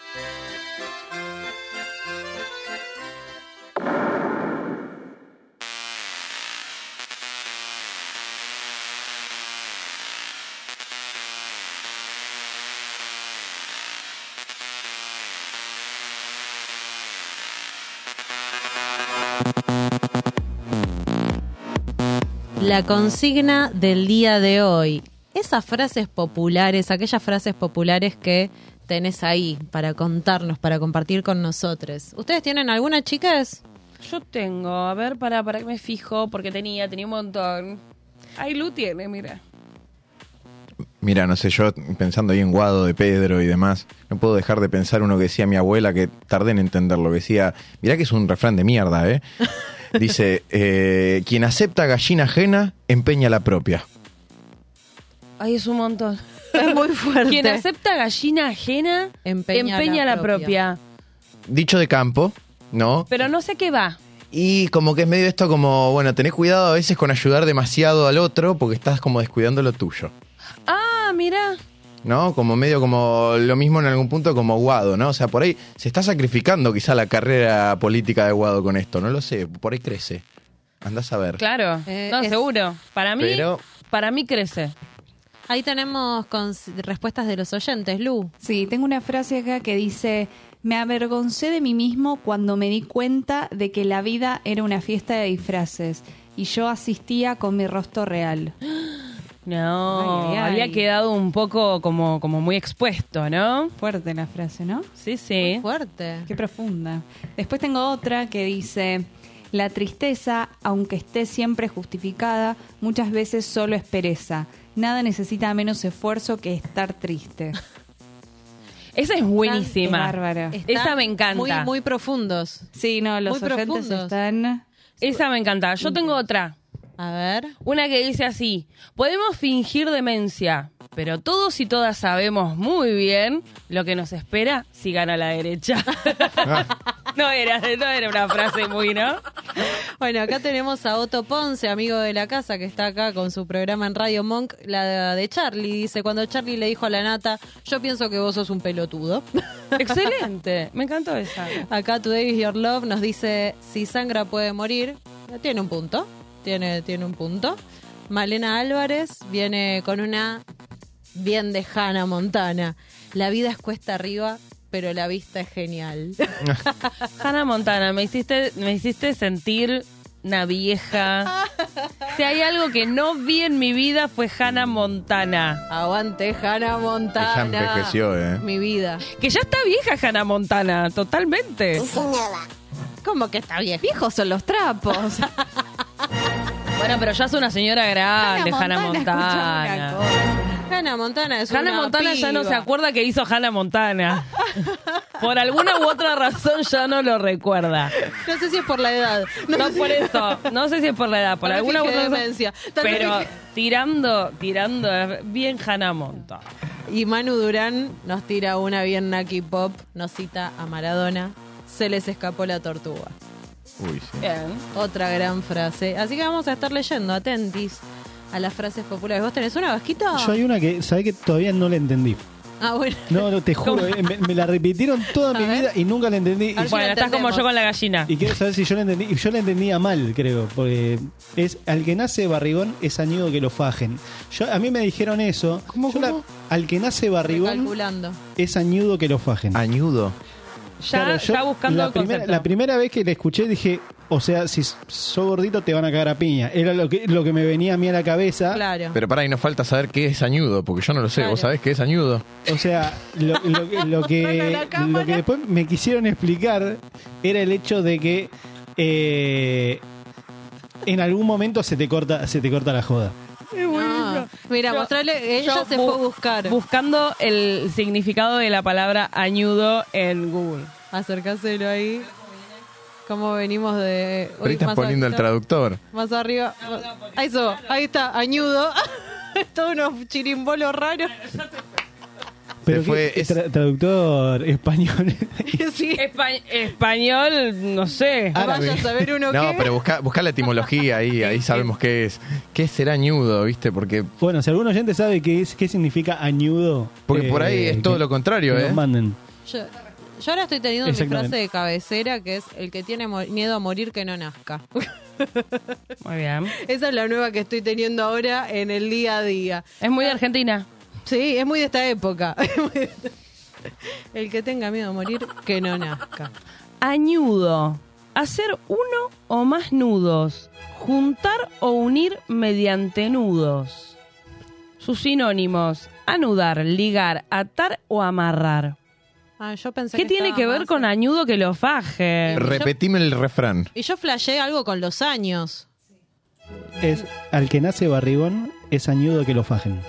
[22.65, 25.03] La consigna del día de hoy.
[25.35, 28.51] Esas frases populares, aquellas frases populares que
[28.87, 32.15] tenés ahí para contarnos, para compartir con nosotros.
[32.17, 33.63] ¿Ustedes tienen alguna, chicas?
[34.11, 37.79] Yo tengo, a ver, para, para que me fijo, porque tenía, tenía un montón.
[38.39, 39.43] Ahí Lu tiene, mira.
[41.03, 44.61] Mira, no sé, yo pensando ahí en Guado de Pedro y demás, no puedo dejar
[44.61, 48.05] de pensar uno que decía mi abuela, que tardé en entenderlo, que decía, mirá que
[48.05, 49.21] es un refrán de mierda, ¿eh?
[49.99, 53.85] Dice, eh, quien acepta gallina ajena, empeña la propia.
[55.39, 56.19] Ay, es un montón.
[56.53, 57.31] Es muy fuerte.
[57.31, 60.47] Quien acepta gallina ajena, Empeña empeña, la la, propia.
[60.47, 60.79] propia.
[61.49, 62.33] Dicho de campo,
[62.73, 63.07] ¿no?
[63.09, 63.99] Pero no sé qué va.
[64.31, 68.07] Y como que es medio esto como, bueno, tenés cuidado a veces con ayudar demasiado
[68.09, 70.11] al otro porque estás como descuidando lo tuyo.
[70.67, 71.57] Ah, mira.
[72.05, 72.35] ¿No?
[72.35, 75.09] Como medio como lo mismo en algún punto como Guado, ¿no?
[75.09, 79.01] O sea, por ahí se está sacrificando quizá la carrera política de Guado con esto,
[79.01, 80.23] no lo sé, por ahí crece.
[80.81, 81.37] Andás a ver.
[81.39, 82.75] Claro, Eh, no, es- seguro.
[82.93, 83.59] Para mí, Pero-
[83.91, 84.71] para mí crece.
[85.49, 86.27] Ahí tenemos
[86.77, 88.31] respuestas de los oyentes, Lu.
[88.39, 90.29] Sí, tengo una frase acá que dice,
[90.63, 94.81] me avergoncé de mí mismo cuando me di cuenta de que la vida era una
[94.81, 96.03] fiesta de disfraces
[96.37, 98.53] y yo asistía con mi rostro real.
[99.47, 100.53] No, Ay, ay, ay.
[100.63, 103.69] había quedado un poco como, como muy expuesto, ¿no?
[103.79, 104.81] Fuerte la frase, ¿no?
[104.95, 105.59] Sí, sí.
[105.61, 106.23] Fuerte.
[106.27, 107.03] Qué profunda.
[107.37, 109.05] Después tengo otra que dice,
[109.53, 114.47] la tristeza, aunque esté siempre justificada, muchas veces solo es pereza.
[114.77, 117.53] Nada necesita menos esfuerzo que estar triste.
[118.97, 119.99] Esa es buenísima.
[119.99, 120.51] Bárbara.
[120.67, 121.35] Esa me encanta.
[121.37, 122.61] Muy, muy profundos.
[122.73, 124.03] Sí, no, los Muy oyentes profundos.
[124.05, 124.65] están...
[125.01, 125.75] Esa me encanta.
[125.75, 126.57] Yo tengo otra.
[126.97, 127.49] A ver.
[127.65, 133.85] Una que dice así, podemos fingir demencia, pero todos y todas sabemos muy bien lo
[133.85, 135.85] que nos espera si gana la derecha.
[137.17, 139.17] no, era, no era una frase muy, ¿no?
[139.99, 143.47] Bueno, acá tenemos a Otto Ponce, amigo de la casa, que está acá con su
[143.47, 145.73] programa en Radio Monk, la de Charlie.
[145.73, 149.23] Dice, cuando Charlie le dijo a la nata, yo pienso que vos sos un pelotudo.
[149.79, 151.47] Excelente, me encantó esa.
[151.71, 154.97] Acá Today is Your Love nos dice, si sangra puede morir.
[155.43, 156.07] Tiene un punto,
[156.45, 157.57] tiene, tiene un punto.
[158.09, 160.43] Malena Álvarez viene con una
[161.15, 162.77] bien de Hannah Montana.
[163.15, 164.39] La vida es cuesta arriba,
[164.71, 166.15] pero la vista es genial.
[167.23, 169.85] Hannah Montana, me hiciste, me hiciste sentir
[170.23, 171.47] una vieja.
[172.17, 175.67] Si hay algo que no vi en mi vida fue Hannah Montana.
[175.71, 177.47] Aguante Hannah Montana.
[177.47, 178.39] Ella envejeció, ¿eh?
[178.39, 178.99] Mi vida.
[179.21, 181.81] Que ya está vieja Hannah Montana, totalmente.
[183.05, 183.81] ¿Cómo que está vieja?
[183.81, 185.19] Viejos son los trapos.
[186.85, 189.95] Bueno, pero ya es una señora grande, Hannah Montana.
[190.71, 194.25] Hannah Montana es Hannah una Montana ya no se acuerda que hizo Hannah Montana.
[195.21, 197.91] Por alguna u otra razón ya no lo recuerda.
[198.27, 199.25] No sé si es por la edad.
[199.49, 202.25] No por eso, no sé si es por la edad, por alguna u otra razón.
[202.75, 204.91] Pero fije- tirando, tirando
[205.23, 206.43] bien Hannah Montana.
[206.93, 211.31] Y Manu Durán nos tira una bien Naki Pop, nos cita a Maradona.
[211.67, 213.07] Se les escapó la tortuga.
[213.81, 214.19] Uy, sí.
[214.21, 214.45] Bien.
[214.77, 215.97] Otra gran frase.
[215.99, 217.79] Así que vamos a estar leyendo, atentis,
[218.33, 219.23] a las frases populares.
[219.25, 220.17] ¿Vos tenés una vasquita?
[220.27, 222.17] Yo hay una que, ¿sabés que todavía no la entendí?
[222.61, 222.97] Ah, bueno.
[223.11, 225.59] No, no, te juro, eh, me, me la repitieron toda mi ver.
[225.61, 226.47] vida y nunca la entendí.
[226.47, 228.07] Y, si Bueno, la estás como yo con la gallina.
[228.09, 229.07] y quiero saber si yo la entendí.
[229.11, 230.49] Y yo la entendía mal, creo.
[230.55, 230.99] Porque
[231.37, 233.99] es al que nace barrigón es añudo que lo fajen.
[234.33, 235.61] Yo, a mí me dijeron eso.
[235.93, 236.15] Yo la-
[236.49, 237.67] al que nace barrigón
[238.39, 239.57] es añudo que lo fajen.
[239.57, 240.13] Añudo.
[240.81, 242.33] Ya, Claro, yo ya buscando la el primera, concepto.
[242.33, 245.91] la primera vez que la escuché dije, o sea, si sos gordito te van a
[245.91, 246.51] cagar a piña.
[246.53, 248.53] Era lo que, lo que me venía a mí a la cabeza.
[248.55, 248.91] Claro.
[248.93, 251.21] Pero para ahí nos falta saber qué es añudo, porque yo no lo sé.
[251.23, 251.31] Claro.
[251.31, 252.23] ¿Vos sabés qué es añudo?
[252.53, 254.59] O sea, lo, lo que- lo que,
[254.89, 256.77] lo que después me quisieron explicar
[257.23, 258.29] era el hecho de que
[258.77, 259.81] eh,
[260.87, 263.13] en algún momento se te corta, se te corta la joda.
[263.57, 263.84] No.
[264.49, 266.49] Mira, Yo- mostrarle, ella yo se bu- fue a buscar.
[266.49, 270.65] Buscando el significado de la palabra añudo en Google.
[270.93, 272.03] Acércaselo ahí.
[273.09, 274.31] ¿Cómo venimos de.
[274.33, 275.79] Pero ahí estás más poniendo el traductor.
[275.93, 276.55] Más arriba.
[277.17, 278.73] Ahí, eso, ahí está, añudo.
[279.55, 281.11] Todos unos chirimbolos raros.
[282.65, 285.15] Pero Se fue- ¿qué- es- tra- traductor español.
[285.75, 285.97] sí.
[285.99, 288.33] Espa- español, no sé.
[288.35, 288.69] Árabe.
[288.69, 289.55] Vaya a saber uno No, qué.
[289.59, 292.21] pero busca, busca la etimología ahí, ahí sabemos qué es.
[292.53, 293.71] ¿Qué será añudo, viste?
[293.73, 296.89] Porque, bueno, si algún oyente sabe qué es, qué significa añudo.
[297.07, 298.67] porque por ahí eh, es todo que- lo contrario, que ¿eh?
[298.67, 299.15] nos manden.
[299.53, 299.59] Yo,
[300.25, 303.59] yo ahora estoy teniendo mi frase de cabecera que es: el que tiene miedo a
[303.59, 304.61] morir que no nazca.
[306.05, 306.47] Muy bien.
[306.69, 309.65] Esa es la nueva que estoy teniendo ahora en el día a día.
[309.81, 310.67] Es muy de Argentina.
[311.05, 312.35] Sí, es muy de esta época.
[314.15, 316.31] El que tenga miedo a morir, que no nazca.
[316.81, 317.79] Añudo.
[318.15, 320.51] Hacer uno o más nudos.
[320.79, 323.97] Juntar o unir mediante nudos.
[324.79, 325.89] Sus sinónimos.
[326.07, 328.77] Anudar, ligar, atar o amarrar.
[329.39, 332.37] Ah, yo pensé ¿Qué que tiene que ver más- con añudo que lo faje?
[332.39, 333.69] Repetime el refrán.
[333.75, 335.69] Y yo flashé algo con los años.
[336.83, 339.81] Es al que nace barrigón es añudo que lo fajen.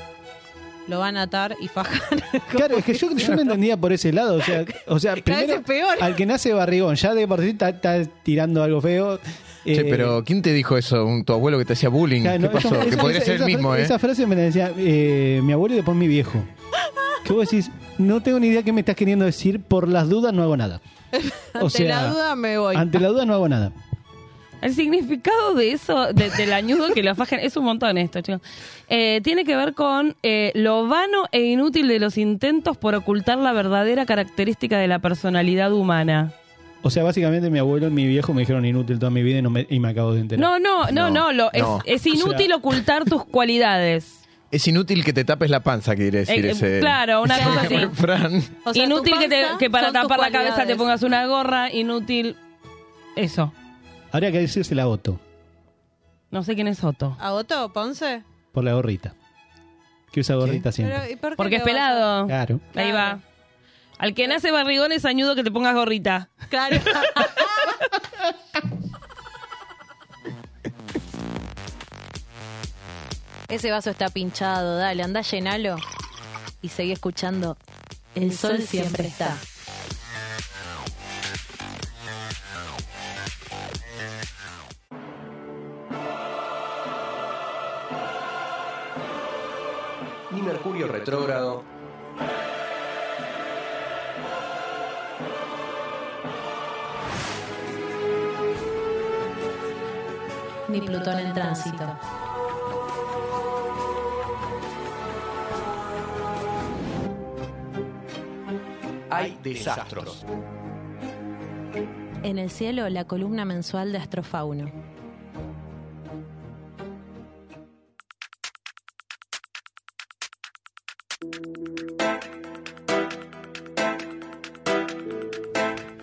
[0.87, 1.99] Lo van a atar y fajan.
[2.49, 4.35] Claro, es que yo, yo no entendía por ese lado.
[4.35, 5.95] O sea, o sea primero, peor.
[6.01, 9.19] al que nace barrigón, ya de por sí está, está tirando algo feo.
[9.65, 11.03] Che, Eh, pero ¿quién te dijo eso?
[11.05, 12.21] ¿Un- ¿Tu abuelo que te hacía bullying?
[12.21, 12.75] claro, ¿Qué no, pasó?
[12.75, 13.83] esa- que podría esa- ser el mismo, frase- ¿eh?
[13.85, 16.43] Esa frase me la decía eh, mi abuelo y después mi viejo.
[17.23, 20.31] Que vos decís, no tengo ni idea qué me estás queriendo decir, por las dudas
[20.33, 20.81] no hago nada.
[21.53, 22.75] Ante la duda me voy.
[22.75, 23.71] Ante la duda no hago nada.
[24.61, 28.41] El significado de eso, de- del añudo que lo fajen, es un montón esto, chicos.
[28.89, 33.37] Eh, tiene que ver con eh, lo vano e inútil de los intentos por ocultar
[33.37, 36.31] la verdadera característica de la personalidad humana.
[36.81, 39.41] O sea, básicamente mi abuelo y mi viejo me dijeron inútil toda mi vida y,
[39.41, 40.39] no me, y me acabo de enterar.
[40.41, 41.79] No, no, no, no, lo- es- no.
[41.85, 44.21] Es, inútil O sea- ocultar tus cualidades.
[44.51, 46.79] Es inútil que te tapes la panza, quiere decir Eh, ese.
[46.79, 47.75] claro, una cosa así.
[47.75, 48.41] refrán.
[48.63, 52.35] O sea, inútil que, te- que para tapar la cabeza te pongas una gorra, inútil.
[53.15, 53.51] Eso.
[54.15, 55.19] Habría que decirse la Otto,
[56.31, 57.17] No sé quién es Otto.
[57.19, 58.23] ¿A Otto Ponce?
[58.53, 59.13] por la gorrita.
[60.13, 60.97] Que usa gorrita siempre.
[60.97, 62.27] Pero, ¿y por qué Porque es le vas a- pelado.
[62.27, 62.59] Claro.
[62.75, 63.19] Ahí va.
[63.97, 66.29] Al que nace barrigón es añudo que te pongas gorrita.
[66.49, 66.77] Claro.
[73.47, 75.75] Ese vaso está pinchado, dale, anda llenalo
[76.61, 77.57] y seguí escuchando.
[78.15, 79.37] El sol siempre está.
[109.67, 110.25] Hay desastros.
[112.23, 114.71] En el cielo, la columna mensual de Astrofauno.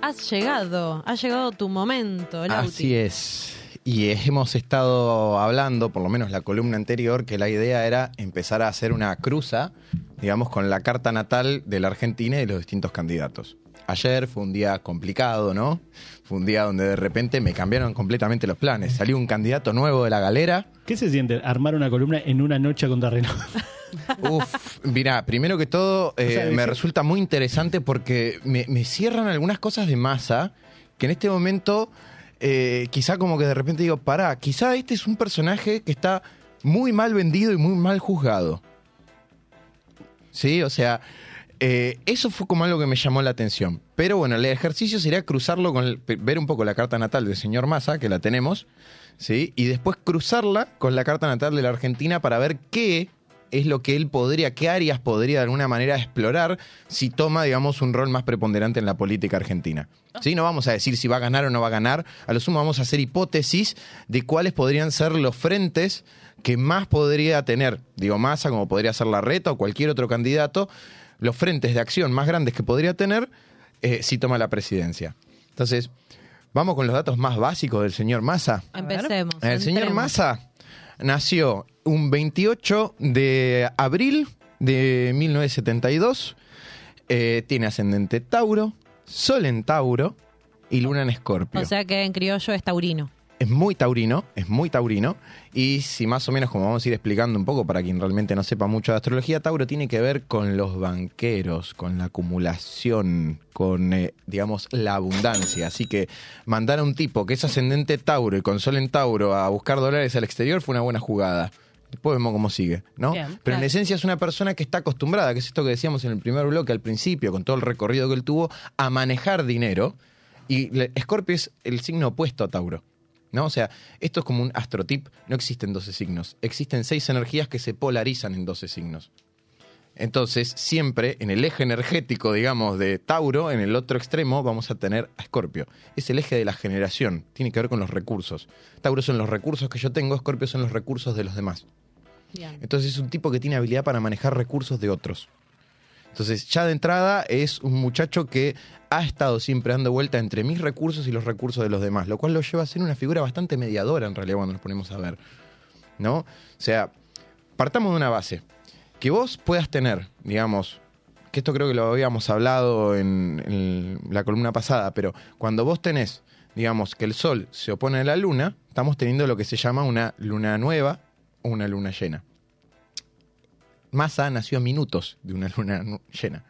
[0.01, 2.69] Has llegado, ha llegado tu momento, Lauti.
[2.69, 3.57] Así es.
[3.85, 8.63] Y hemos estado hablando, por lo menos la columna anterior, que la idea era empezar
[8.63, 9.73] a hacer una cruza,
[10.23, 13.59] digamos, con la carta natal de la Argentina y de los distintos candidatos.
[13.89, 15.81] Ayer fue un día complicado, ¿no?
[16.23, 18.95] Fue un día donde de repente me cambiaron completamente los planes.
[18.95, 20.67] Salió un candidato nuevo de la galera.
[20.87, 23.37] ¿Qué se siente armar una columna en una noche contra reloj?
[24.31, 28.85] Uf, mira, primero que todo, eh, O sea, me resulta muy interesante porque me, me
[28.85, 30.53] cierran algunas cosas de masa
[30.97, 31.91] que en este momento
[32.39, 36.23] eh, quizá como que de repente digo, pará, quizá este es un personaje que está
[36.63, 38.63] muy mal vendido y muy mal juzgado.
[40.33, 41.01] Sí, o sea,
[41.61, 43.81] eh, eso fue como algo que me llamó la atención.
[43.95, 47.37] Pero bueno, el ejercicio sería cruzarlo con, el- ver un poco la carta natal del
[47.37, 48.67] señor Massa, que la tenemos,
[49.19, 49.53] ¿sí?
[49.55, 53.09] Y después cruzarla con la carta natal de la Argentina para ver qué
[53.53, 57.83] es lo que él podría, qué áreas podría de alguna manera explorar si toma, digamos,
[57.83, 59.89] un rol más preponderante en la política argentina.
[60.23, 60.35] ¿Sí?
[60.35, 62.41] No vamos a decir si va a ganar o no va a ganar, a lo
[62.41, 63.77] sumo vamos a hacer hipótesis
[64.09, 66.05] de cuáles podrían ser los frentes
[66.43, 70.69] que más podría tener, digo, Massa, como podría ser Larreta o cualquier otro candidato,
[71.19, 73.29] los frentes de acción más grandes que podría tener
[73.81, 75.15] eh, si toma la presidencia.
[75.51, 75.91] Entonces,
[76.53, 78.63] vamos con los datos más básicos del señor Massa.
[78.75, 79.35] Empecemos.
[79.43, 79.95] El señor entremos.
[79.95, 80.51] Massa
[80.99, 84.29] nació un 28 de abril
[84.59, 86.37] de 1972.
[87.09, 88.73] Eh, tiene ascendente Tauro,
[89.05, 90.17] Sol en Tauro
[90.71, 91.61] y Luna en Escorpio.
[91.61, 93.11] O sea que en criollo es taurino.
[93.43, 95.17] Es muy taurino, es muy taurino.
[95.53, 98.37] Y si más o menos, como vamos a ir explicando un poco para quien realmente
[98.37, 103.41] no sepa mucho de astrología, Tauro tiene que ver con los banqueros, con la acumulación,
[103.53, 105.67] con, eh, digamos, la abundancia.
[105.67, 106.09] Así que
[106.47, 109.81] mandar a un tipo que es ascendente Tauro y con sol en Tauro a buscar
[109.81, 111.51] dólares al exterior fue una buena jugada.
[111.91, 113.11] Después vemos cómo sigue, ¿no?
[113.11, 116.05] Bien, Pero en esencia es una persona que está acostumbrada, que es esto que decíamos
[116.05, 119.45] en el primer bloque al principio, con todo el recorrido que él tuvo, a manejar
[119.45, 119.95] dinero.
[120.47, 122.83] Y Escorpio es el signo opuesto a Tauro.
[123.33, 123.47] ¿No?
[123.47, 125.09] O sea, esto es como un astrotip.
[125.27, 126.37] No existen 12 signos.
[126.43, 129.11] Existen seis energías que se polarizan en 12 signos.
[129.95, 134.75] Entonces, siempre en el eje energético, digamos, de Tauro, en el otro extremo, vamos a
[134.75, 135.67] tener a Escorpio.
[135.97, 137.25] Es el eje de la generación.
[137.35, 138.49] Tiene que ver con los recursos.
[138.81, 141.67] Tauro son los recursos que yo tengo, Escorpio son los recursos de los demás.
[142.33, 142.59] Bien.
[142.63, 145.29] Entonces es un tipo que tiene habilidad para manejar recursos de otros.
[146.13, 148.55] Entonces, ya de entrada es un muchacho que
[148.91, 152.19] ha estado siempre dando vuelta entre mis recursos y los recursos de los demás, lo
[152.19, 154.99] cual lo lleva a ser una figura bastante mediadora en realidad cuando nos ponemos a
[154.99, 155.17] ver.
[155.99, 156.19] ¿No?
[156.19, 156.27] O
[156.59, 156.91] sea,
[157.57, 158.43] partamos de una base.
[159.01, 160.81] Que vos puedas tener, digamos,
[161.31, 165.81] que esto creo que lo habíamos hablado en, en la columna pasada, pero cuando vos
[165.81, 166.23] tenés,
[166.55, 169.85] digamos, que el Sol se opone a la Luna, estamos teniendo lo que se llama
[169.85, 171.01] una luna nueva
[171.41, 172.23] o una luna llena.
[173.93, 175.85] Massa nació a minutos de una luna
[176.21, 176.43] llena,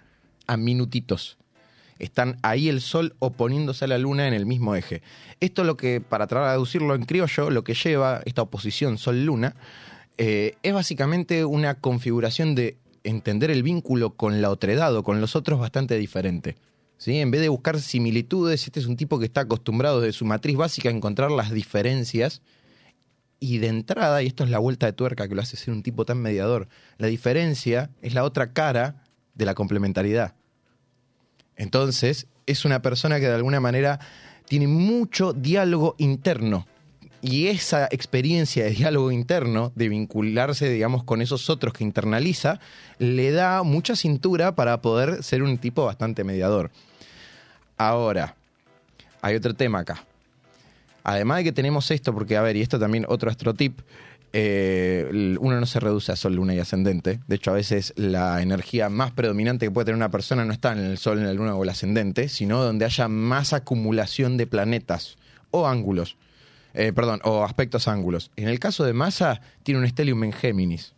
[0.46, 1.37] a minutitos.
[1.98, 5.02] Están ahí el Sol oponiéndose a la Luna en el mismo eje.
[5.40, 9.55] Esto lo que, para traducirlo en criollo, lo que lleva esta oposición Sol-Luna
[10.18, 15.35] eh, es básicamente una configuración de entender el vínculo con la otredad o con los
[15.35, 16.57] otros bastante diferente.
[16.96, 17.18] ¿sí?
[17.18, 20.57] En vez de buscar similitudes, este es un tipo que está acostumbrado desde su matriz
[20.57, 22.40] básica a encontrar las diferencias.
[23.44, 25.83] Y de entrada, y esto es la vuelta de tuerca que lo hace ser un
[25.83, 29.02] tipo tan mediador, la diferencia es la otra cara
[29.35, 30.33] de la complementariedad.
[31.57, 33.98] Entonces, es una persona que de alguna manera
[34.46, 36.68] tiene mucho diálogo interno.
[37.20, 42.61] Y esa experiencia de diálogo interno, de vincularse, digamos, con esos otros que internaliza,
[43.00, 46.70] le da mucha cintura para poder ser un tipo bastante mediador.
[47.76, 48.37] Ahora,
[49.20, 50.05] hay otro tema acá.
[51.04, 53.80] Además de que tenemos esto, porque, a ver, y esto también otro astrotip,
[54.34, 57.20] eh, uno no se reduce a Sol, Luna y Ascendente.
[57.26, 60.72] De hecho, a veces la energía más predominante que puede tener una persona no está
[60.72, 64.46] en el Sol, en la Luna o el Ascendente, sino donde haya más acumulación de
[64.46, 65.16] planetas
[65.50, 66.16] o ángulos.
[66.74, 68.30] Eh, perdón, o aspectos ángulos.
[68.36, 70.94] En el caso de Massa, tiene un estelium en Géminis.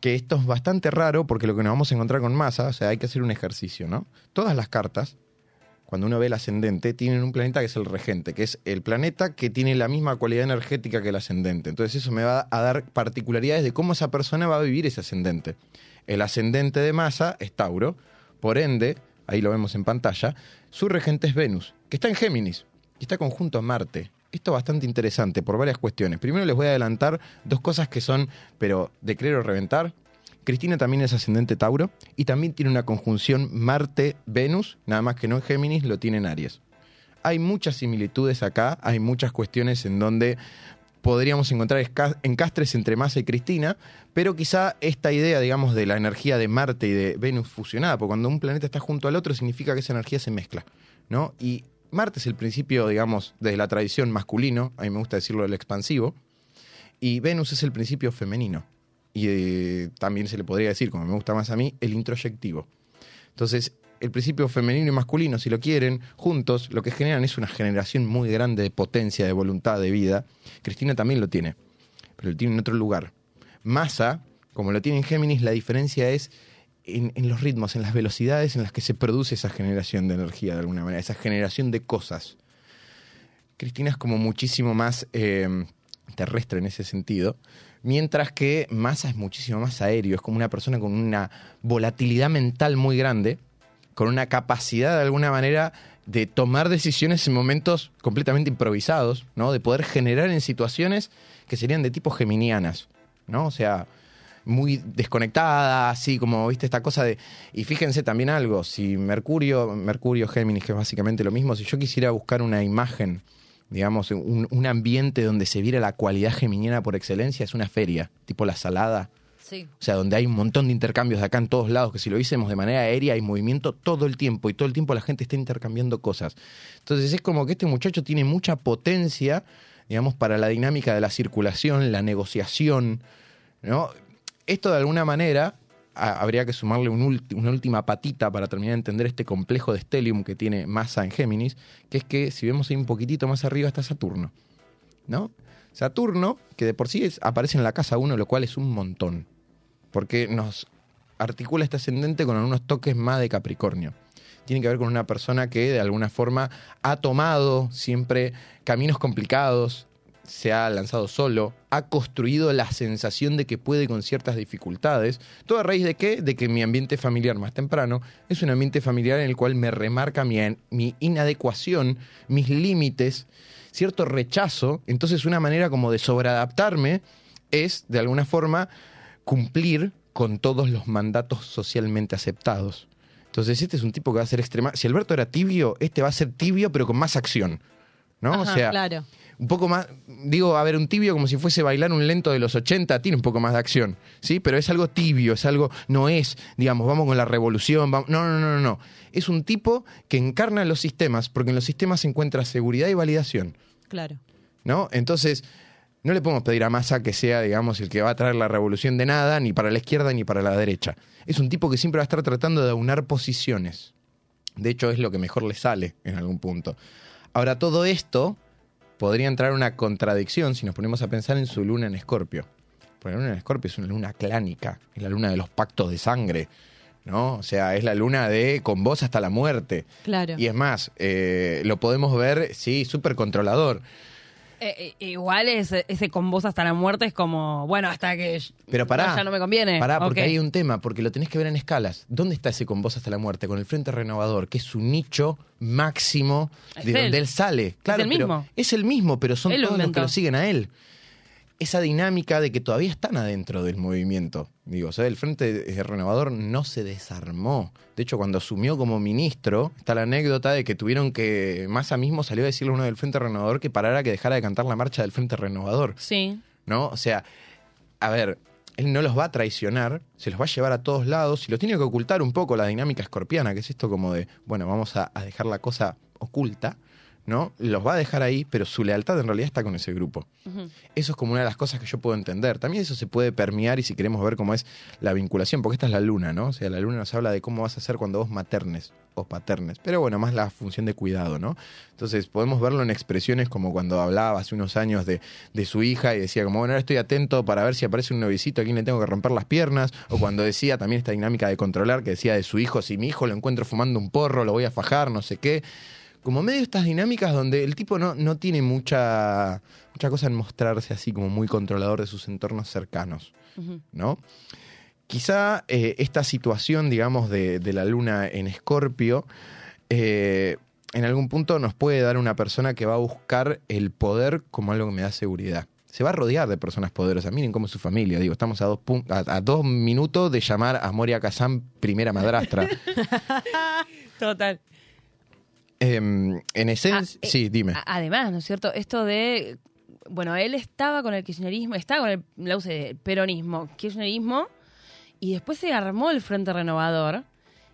[0.00, 2.72] Que esto es bastante raro porque lo que nos vamos a encontrar con Massa, o
[2.72, 4.06] sea, hay que hacer un ejercicio, ¿no?
[4.32, 5.16] Todas las cartas,
[5.86, 8.82] cuando uno ve el ascendente, tienen un planeta que es el regente, que es el
[8.82, 11.70] planeta que tiene la misma cualidad energética que el ascendente.
[11.70, 15.00] Entonces eso me va a dar particularidades de cómo esa persona va a vivir ese
[15.00, 15.54] ascendente.
[16.06, 17.96] El ascendente de masa es Tauro,
[18.40, 18.96] por ende,
[19.26, 20.34] ahí lo vemos en pantalla,
[20.70, 22.66] su regente es Venus, que está en Géminis
[22.98, 24.10] y está conjunto a Marte.
[24.32, 26.18] Esto es bastante interesante por varias cuestiones.
[26.18, 29.94] Primero les voy a adelantar dos cosas que son, pero de creer o reventar.
[30.46, 35.34] Cristina también es ascendente Tauro y también tiene una conjunción Marte-Venus, nada más que no
[35.34, 36.60] en Géminis, lo tiene en Aries.
[37.24, 40.38] Hay muchas similitudes acá, hay muchas cuestiones en donde
[41.02, 41.84] podríamos encontrar
[42.22, 43.76] encastres entre Massa y Cristina,
[44.14, 48.10] pero quizá esta idea, digamos, de la energía de Marte y de Venus fusionada, porque
[48.10, 50.64] cuando un planeta está junto al otro significa que esa energía se mezcla,
[51.08, 51.34] ¿no?
[51.40, 55.44] Y Marte es el principio, digamos, de la tradición masculino, a mí me gusta decirlo
[55.44, 56.14] el expansivo,
[57.00, 58.64] y Venus es el principio femenino.
[59.16, 62.68] Y eh, también se le podría decir, como me gusta más a mí, el introyectivo.
[63.30, 67.46] Entonces, el principio femenino y masculino, si lo quieren, juntos, lo que generan es una
[67.46, 70.26] generación muy grande de potencia, de voluntad, de vida.
[70.60, 71.56] Cristina también lo tiene,
[72.14, 73.14] pero lo tiene en otro lugar.
[73.62, 76.30] Massa, como lo tiene en Géminis, la diferencia es
[76.84, 80.14] en, en los ritmos, en las velocidades en las que se produce esa generación de
[80.16, 82.36] energía de alguna manera, esa generación de cosas.
[83.56, 85.64] Cristina es como muchísimo más eh,
[86.16, 87.38] terrestre en ese sentido,
[87.86, 91.30] mientras que Massa es muchísimo más aéreo, es como una persona con una
[91.62, 93.38] volatilidad mental muy grande,
[93.94, 95.72] con una capacidad de alguna manera
[96.04, 99.52] de tomar decisiones en momentos completamente improvisados, ¿no?
[99.52, 101.10] De poder generar en situaciones
[101.46, 102.88] que serían de tipo geminianas,
[103.28, 103.46] ¿no?
[103.46, 103.86] O sea,
[104.44, 107.18] muy desconectada, así como, viste, esta cosa de...
[107.52, 111.78] Y fíjense también algo, si Mercurio, Mercurio Géminis, que es básicamente lo mismo, si yo
[111.78, 113.22] quisiera buscar una imagen,
[113.70, 118.10] digamos, un, un ambiente donde se viera la cualidad geminiana por excelencia, es una feria,
[118.24, 119.08] tipo la salada,
[119.42, 119.68] Sí.
[119.78, 122.10] o sea, donde hay un montón de intercambios de acá en todos lados, que si
[122.10, 125.00] lo hiciésemos de manera aérea hay movimiento todo el tiempo y todo el tiempo la
[125.00, 126.34] gente está intercambiando cosas.
[126.78, 129.44] Entonces es como que este muchacho tiene mucha potencia,
[129.88, 133.02] digamos, para la dinámica de la circulación, la negociación,
[133.62, 133.90] ¿no?
[134.48, 135.54] Esto de alguna manera
[135.96, 140.34] habría que sumarle una última patita para terminar de entender este complejo de Stellium que
[140.34, 141.56] tiene masa en Géminis,
[141.88, 144.30] que es que si vemos ahí un poquitito más arriba está Saturno,
[145.06, 145.30] ¿no?
[145.72, 148.70] Saturno, que de por sí es- aparece en la casa 1, lo cual es un
[148.70, 149.26] montón
[149.90, 150.66] porque nos
[151.18, 153.94] articula este ascendente con algunos toques más de Capricornio.
[154.44, 156.50] Tiene que ver con una persona que de alguna forma
[156.82, 158.32] ha tomado siempre
[158.64, 159.86] caminos complicados,
[160.26, 165.20] se ha lanzado solo, ha construido la sensación de que puede con ciertas dificultades.
[165.46, 166.22] ¿Todo a raíz de qué?
[166.22, 169.70] De que mi ambiente familiar más temprano es un ambiente familiar en el cual me
[169.70, 170.38] remarca mi,
[170.70, 173.26] mi inadecuación, mis límites,
[173.70, 174.80] cierto rechazo.
[174.86, 177.02] Entonces una manera como de sobreadaptarme
[177.50, 178.68] es, de alguna forma,
[179.24, 182.88] cumplir con todos los mandatos socialmente aceptados.
[183.26, 184.72] Entonces, este es un tipo que va a ser extrema.
[184.74, 187.60] Si Alberto era tibio, este va a ser tibio, pero con más acción.
[188.22, 188.40] ¿No?
[188.40, 189.04] o sea, claro.
[189.38, 189.88] Un poco más,
[190.24, 193.16] digo, a ver, un tibio como si fuese bailar un lento de los 80, tiene
[193.16, 194.40] un poco más de acción, ¿sí?
[194.40, 198.24] Pero es algo tibio, es algo, no es, digamos, vamos con la revolución, vamos, no,
[198.24, 198.78] no, no, no, no.
[199.12, 202.94] Es un tipo que encarna los sistemas, porque en los sistemas se encuentra seguridad y
[202.94, 203.56] validación.
[203.88, 204.18] Claro.
[204.66, 204.88] ¿no?
[204.90, 205.44] Entonces,
[206.02, 208.48] no le podemos pedir a Massa que sea, digamos, el que va a traer la
[208.48, 210.96] revolución de nada, ni para la izquierda ni para la derecha.
[211.24, 213.94] Es un tipo que siempre va a estar tratando de aunar posiciones.
[214.56, 216.76] De hecho, es lo que mejor le sale en algún punto.
[217.32, 218.36] Ahora, todo esto
[218.98, 222.44] podría entrar en una contradicción si nos ponemos a pensar en su luna en Escorpio.
[222.98, 225.90] Porque la luna en Escorpio es una luna clánica, es la luna de los pactos
[225.90, 226.48] de sangre,
[227.04, 227.34] ¿no?
[227.34, 229.84] O sea, es la luna de con vos hasta la muerte.
[230.04, 230.34] Claro.
[230.36, 233.80] Y es más, eh, lo podemos ver, sí, súper controlador.
[234.60, 238.40] Eh, eh, igual ese, ese con vos hasta la muerte es como, bueno, hasta que
[238.70, 239.08] Pero pará.
[239.08, 239.78] no, ya no me conviene.
[239.78, 240.26] Pará, porque Ok.
[240.26, 242.04] hay un tema, porque lo tenés que ver en escalas.
[242.08, 243.48] ¿Dónde está ese con vos hasta la muerte?
[243.48, 247.74] Con el Frente Renovador, que es su nicho máximo Es de donde él sale.
[247.82, 248.46] Claro, el pero mismo.
[248.56, 250.68] es el mismo, pero son Él todos los que lo siguen a él.
[251.58, 254.48] Esa dinámica de que todavía están adentro del movimiento.
[254.66, 257.72] Digo, o sea, el Frente Renovador no se desarmó.
[257.96, 261.66] De hecho, cuando asumió como ministro, está la anécdota de que tuvieron que.
[261.70, 264.42] Massa mismo salió a decirle a uno del Frente Renovador que parara que dejara de
[264.42, 265.94] cantar la marcha del Frente Renovador.
[265.96, 266.40] Sí.
[266.66, 266.88] ¿no?
[266.88, 267.24] O sea,
[268.00, 268.38] a ver,
[268.76, 271.52] él no los va a traicionar, se los va a llevar a todos lados y
[271.52, 274.66] lo tiene que ocultar un poco la dinámica escorpiana, que es esto como de, bueno,
[274.66, 276.76] vamos a, a dejar la cosa oculta,
[277.26, 277.52] ¿no?
[277.58, 280.26] Los va a dejar ahí, pero su lealtad en realidad está con ese grupo.
[280.94, 282.58] Eso es como una de las cosas que yo puedo entender.
[282.58, 284.64] También eso se puede permear y si queremos ver cómo es
[285.00, 286.46] la vinculación, porque esta es la luna, ¿no?
[286.46, 289.24] O sea, la luna nos habla de cómo vas a hacer cuando vos maternes o
[289.24, 289.78] paternes.
[289.82, 291.56] Pero bueno, más la función de cuidado, ¿no?
[291.90, 295.20] Entonces podemos verlo en expresiones como cuando hablaba hace unos años de,
[295.52, 298.20] de su hija y decía como, bueno, ahora estoy atento para ver si aparece un
[298.20, 299.92] novicito a quien le tengo que romper las piernas.
[300.10, 303.08] O cuando decía también esta dinámica de controlar, que decía de su hijo, si mi
[303.08, 305.64] hijo lo encuentro fumando un porro, lo voy a fajar, no sé qué
[306.26, 309.62] como medio estas dinámicas donde el tipo no, no tiene mucha,
[309.94, 313.32] mucha cosa en mostrarse así como muy controlador de sus entornos cercanos,
[313.92, 314.18] ¿no?
[315.06, 319.24] Quizá eh, esta situación, digamos, de, de la luna en Escorpio,
[319.88, 320.56] eh,
[320.94, 324.72] en algún punto nos puede dar una persona que va a buscar el poder como
[324.72, 325.68] algo que me da seguridad.
[325.86, 327.32] Se va a rodear de personas poderosas.
[327.32, 328.18] Miren cómo es su familia.
[328.18, 332.68] Digo, estamos a dos, a, a dos minutos de llamar a Moria Kazan primera madrastra.
[334.18, 334.58] Total.
[335.80, 337.74] Em, en esencia, Ah, eh, sí, dime.
[337.86, 338.72] Además, ¿no es cierto?
[338.72, 339.58] Esto de.
[340.08, 344.46] Bueno, él estaba con el kirchnerismo, estaba con el, la UCD, el peronismo, kirchnerismo,
[345.20, 347.24] y después se armó el Frente Renovador.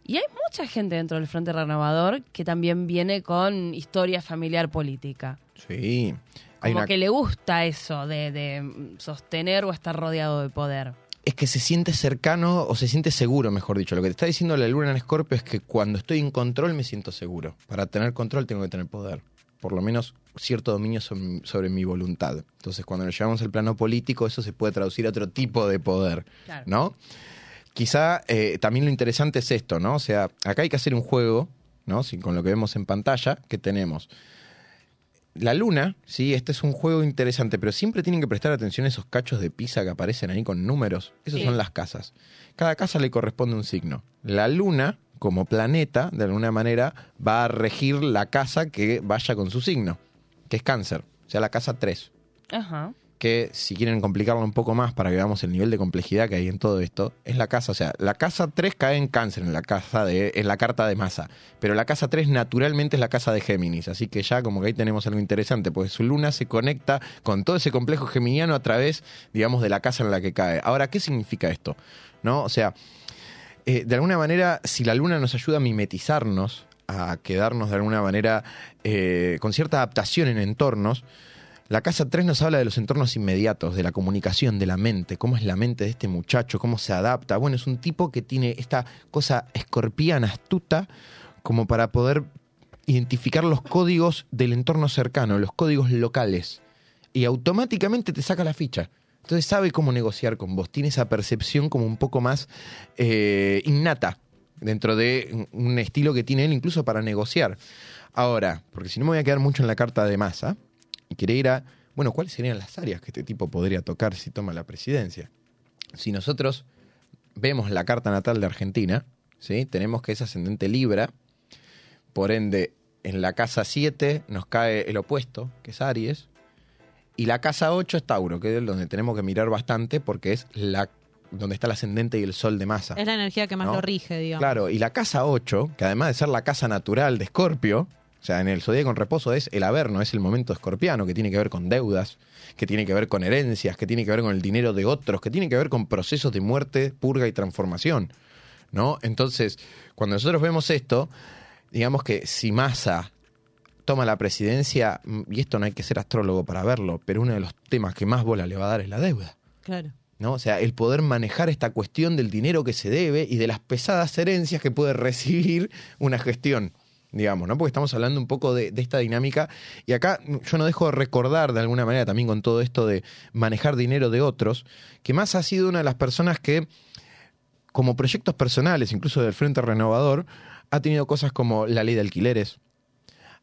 [0.05, 5.39] Y hay mucha gente dentro del Frente Renovador que también viene con historia familiar política.
[5.69, 6.15] Sí.
[6.61, 10.93] Hay Como una- que le gusta eso de, de sostener o estar rodeado de poder.
[11.25, 13.95] Es que se siente cercano o se siente seguro, mejor dicho.
[13.95, 16.75] Lo que te está diciendo la luna en Escorpio es que cuando estoy en control
[16.75, 17.55] me siento seguro.
[17.68, 19.20] Para tener control tengo que tener poder.
[19.61, 22.39] Por lo menos cierto dominio sobre, mi voluntad.
[22.59, 25.79] Entonces, cuando lo llevamos al plano político, eso se puede traducir a otro tipo de
[25.79, 26.25] poder.
[26.47, 26.64] Claro.
[26.66, 26.95] ¿No?
[27.73, 29.95] Quizá eh, también lo interesante es esto, ¿no?
[29.95, 31.49] O sea, acá hay que hacer un juego,
[31.87, 32.03] ¿no?
[32.03, 34.09] Si con lo que vemos en pantalla, que tenemos
[35.35, 38.89] la luna, sí, este es un juego interesante, pero siempre tienen que prestar atención a
[38.89, 41.12] esos cachos de pizza que aparecen ahí con números.
[41.24, 41.47] Esos Sí.
[41.47, 42.12] son las casas.
[42.57, 44.03] Cada casa le corresponde un signo.
[44.22, 46.95] La luna, como planeta, de alguna manera,
[47.26, 49.99] va a regir la casa que vaya con su signo,
[50.49, 52.11] que es cáncer, o sea, la casa 3
[52.51, 52.93] Ajá.
[53.23, 56.35] Que si quieren complicarlo un poco más para que veamos el nivel de complejidad que
[56.35, 59.45] hay en todo esto, es la casa, o sea, la casa 3 cae en cáncer
[59.45, 63.01] en la casa de, en la carta de masa, pero la casa 3 naturalmente es
[63.01, 66.03] la casa de Géminis, así que ya como que ahí tenemos algo interesante, pues su
[66.03, 70.11] luna se conecta con todo ese complejo geminiano a través, digamos, de la casa en
[70.11, 70.61] la que cae.
[70.64, 71.77] Ahora, ¿qué significa esto?
[72.25, 72.43] ¿No?
[72.43, 72.75] O sea,
[73.66, 78.03] eh, de alguna manera, si la luna nos ayuda a mimetizarnos, a quedarnos de alguna
[78.03, 78.43] manera
[78.83, 81.05] eh, con cierta adaptación en entornos,
[81.73, 85.16] la casa 3 nos habla de los entornos inmediatos, de la comunicación, de la mente,
[85.16, 87.39] cómo es la mente de este muchacho, cómo se adapta.
[87.39, 90.87] Bueno, es un tipo que tiene esta cosa escorpiana, astuta,
[91.43, 92.25] como para poder
[92.85, 96.61] identificar los códigos del entorno cercano, los códigos locales.
[97.14, 98.91] Y automáticamente te saca la ficha.
[99.23, 102.51] Entonces sabe cómo negociar con vos, tiene esa percepción como un poco más
[102.99, 104.18] eh, innata
[104.61, 107.57] dentro de un estilo que tiene él incluso para negociar.
[108.12, 110.59] Ahora, porque si no me voy a quedar mucho en la carta de masa,
[111.13, 114.31] y quería ir a, bueno, ¿cuáles serían las áreas que este tipo podría tocar si
[114.31, 115.31] toma la presidencia?
[115.95, 116.65] Si nosotros
[117.35, 119.05] vemos la carta natal de Argentina,
[119.39, 119.67] ¿sí?
[119.67, 121.11] tenemos que es ascendente Libra,
[122.15, 126.29] por ende, en la casa 7 nos cae el opuesto, que es Aries,
[127.17, 130.47] y la casa 8 es Tauro, que es donde tenemos que mirar bastante porque es
[130.55, 130.89] la
[131.31, 132.95] donde está el ascendente y el sol de masa.
[132.95, 133.75] Es la energía que más ¿No?
[133.75, 134.41] lo rige, digamos.
[134.41, 137.89] Claro, y la casa 8, que además de ser la casa natural de Escorpio,
[138.23, 141.14] o sea, en el zodíaco en reposo es el averno, es el momento escorpiano, que
[141.14, 142.18] tiene que ver con deudas,
[142.57, 145.20] que tiene que ver con herencias, que tiene que ver con el dinero de otros,
[145.20, 148.12] que tiene que ver con procesos de muerte, purga y transformación.
[148.70, 148.99] ¿No?
[149.03, 149.59] Entonces,
[149.97, 151.09] cuando nosotros vemos esto,
[151.73, 153.11] digamos que si Massa
[153.85, 157.35] toma la presidencia, mm, y esto no hay que ser astrólogo para verlo, pero uno
[157.35, 159.37] de los temas que más bola le va a dar es la deuda.
[159.62, 159.91] Claro.
[160.20, 160.35] ¿no?
[160.35, 163.59] O sea, el poder manejar esta cuestión del dinero que se debe y de las
[163.59, 166.73] pesadas herencias que puede recibir una gestión,
[167.13, 167.57] digamos, ¿no?
[167.57, 169.49] Porque estamos hablando un poco de, esta dinámica
[169.87, 173.05] y acá yo no dejo de recordar de alguna manera también con todo esto de
[173.33, 174.65] manejar dinero de otros,
[175.03, 176.67] que más ha sido una de las personas que,
[177.73, 180.27] como proyectos personales, incluso del Frente Renovador,
[180.71, 182.59] ha tenido cosas como la ley de alquileres,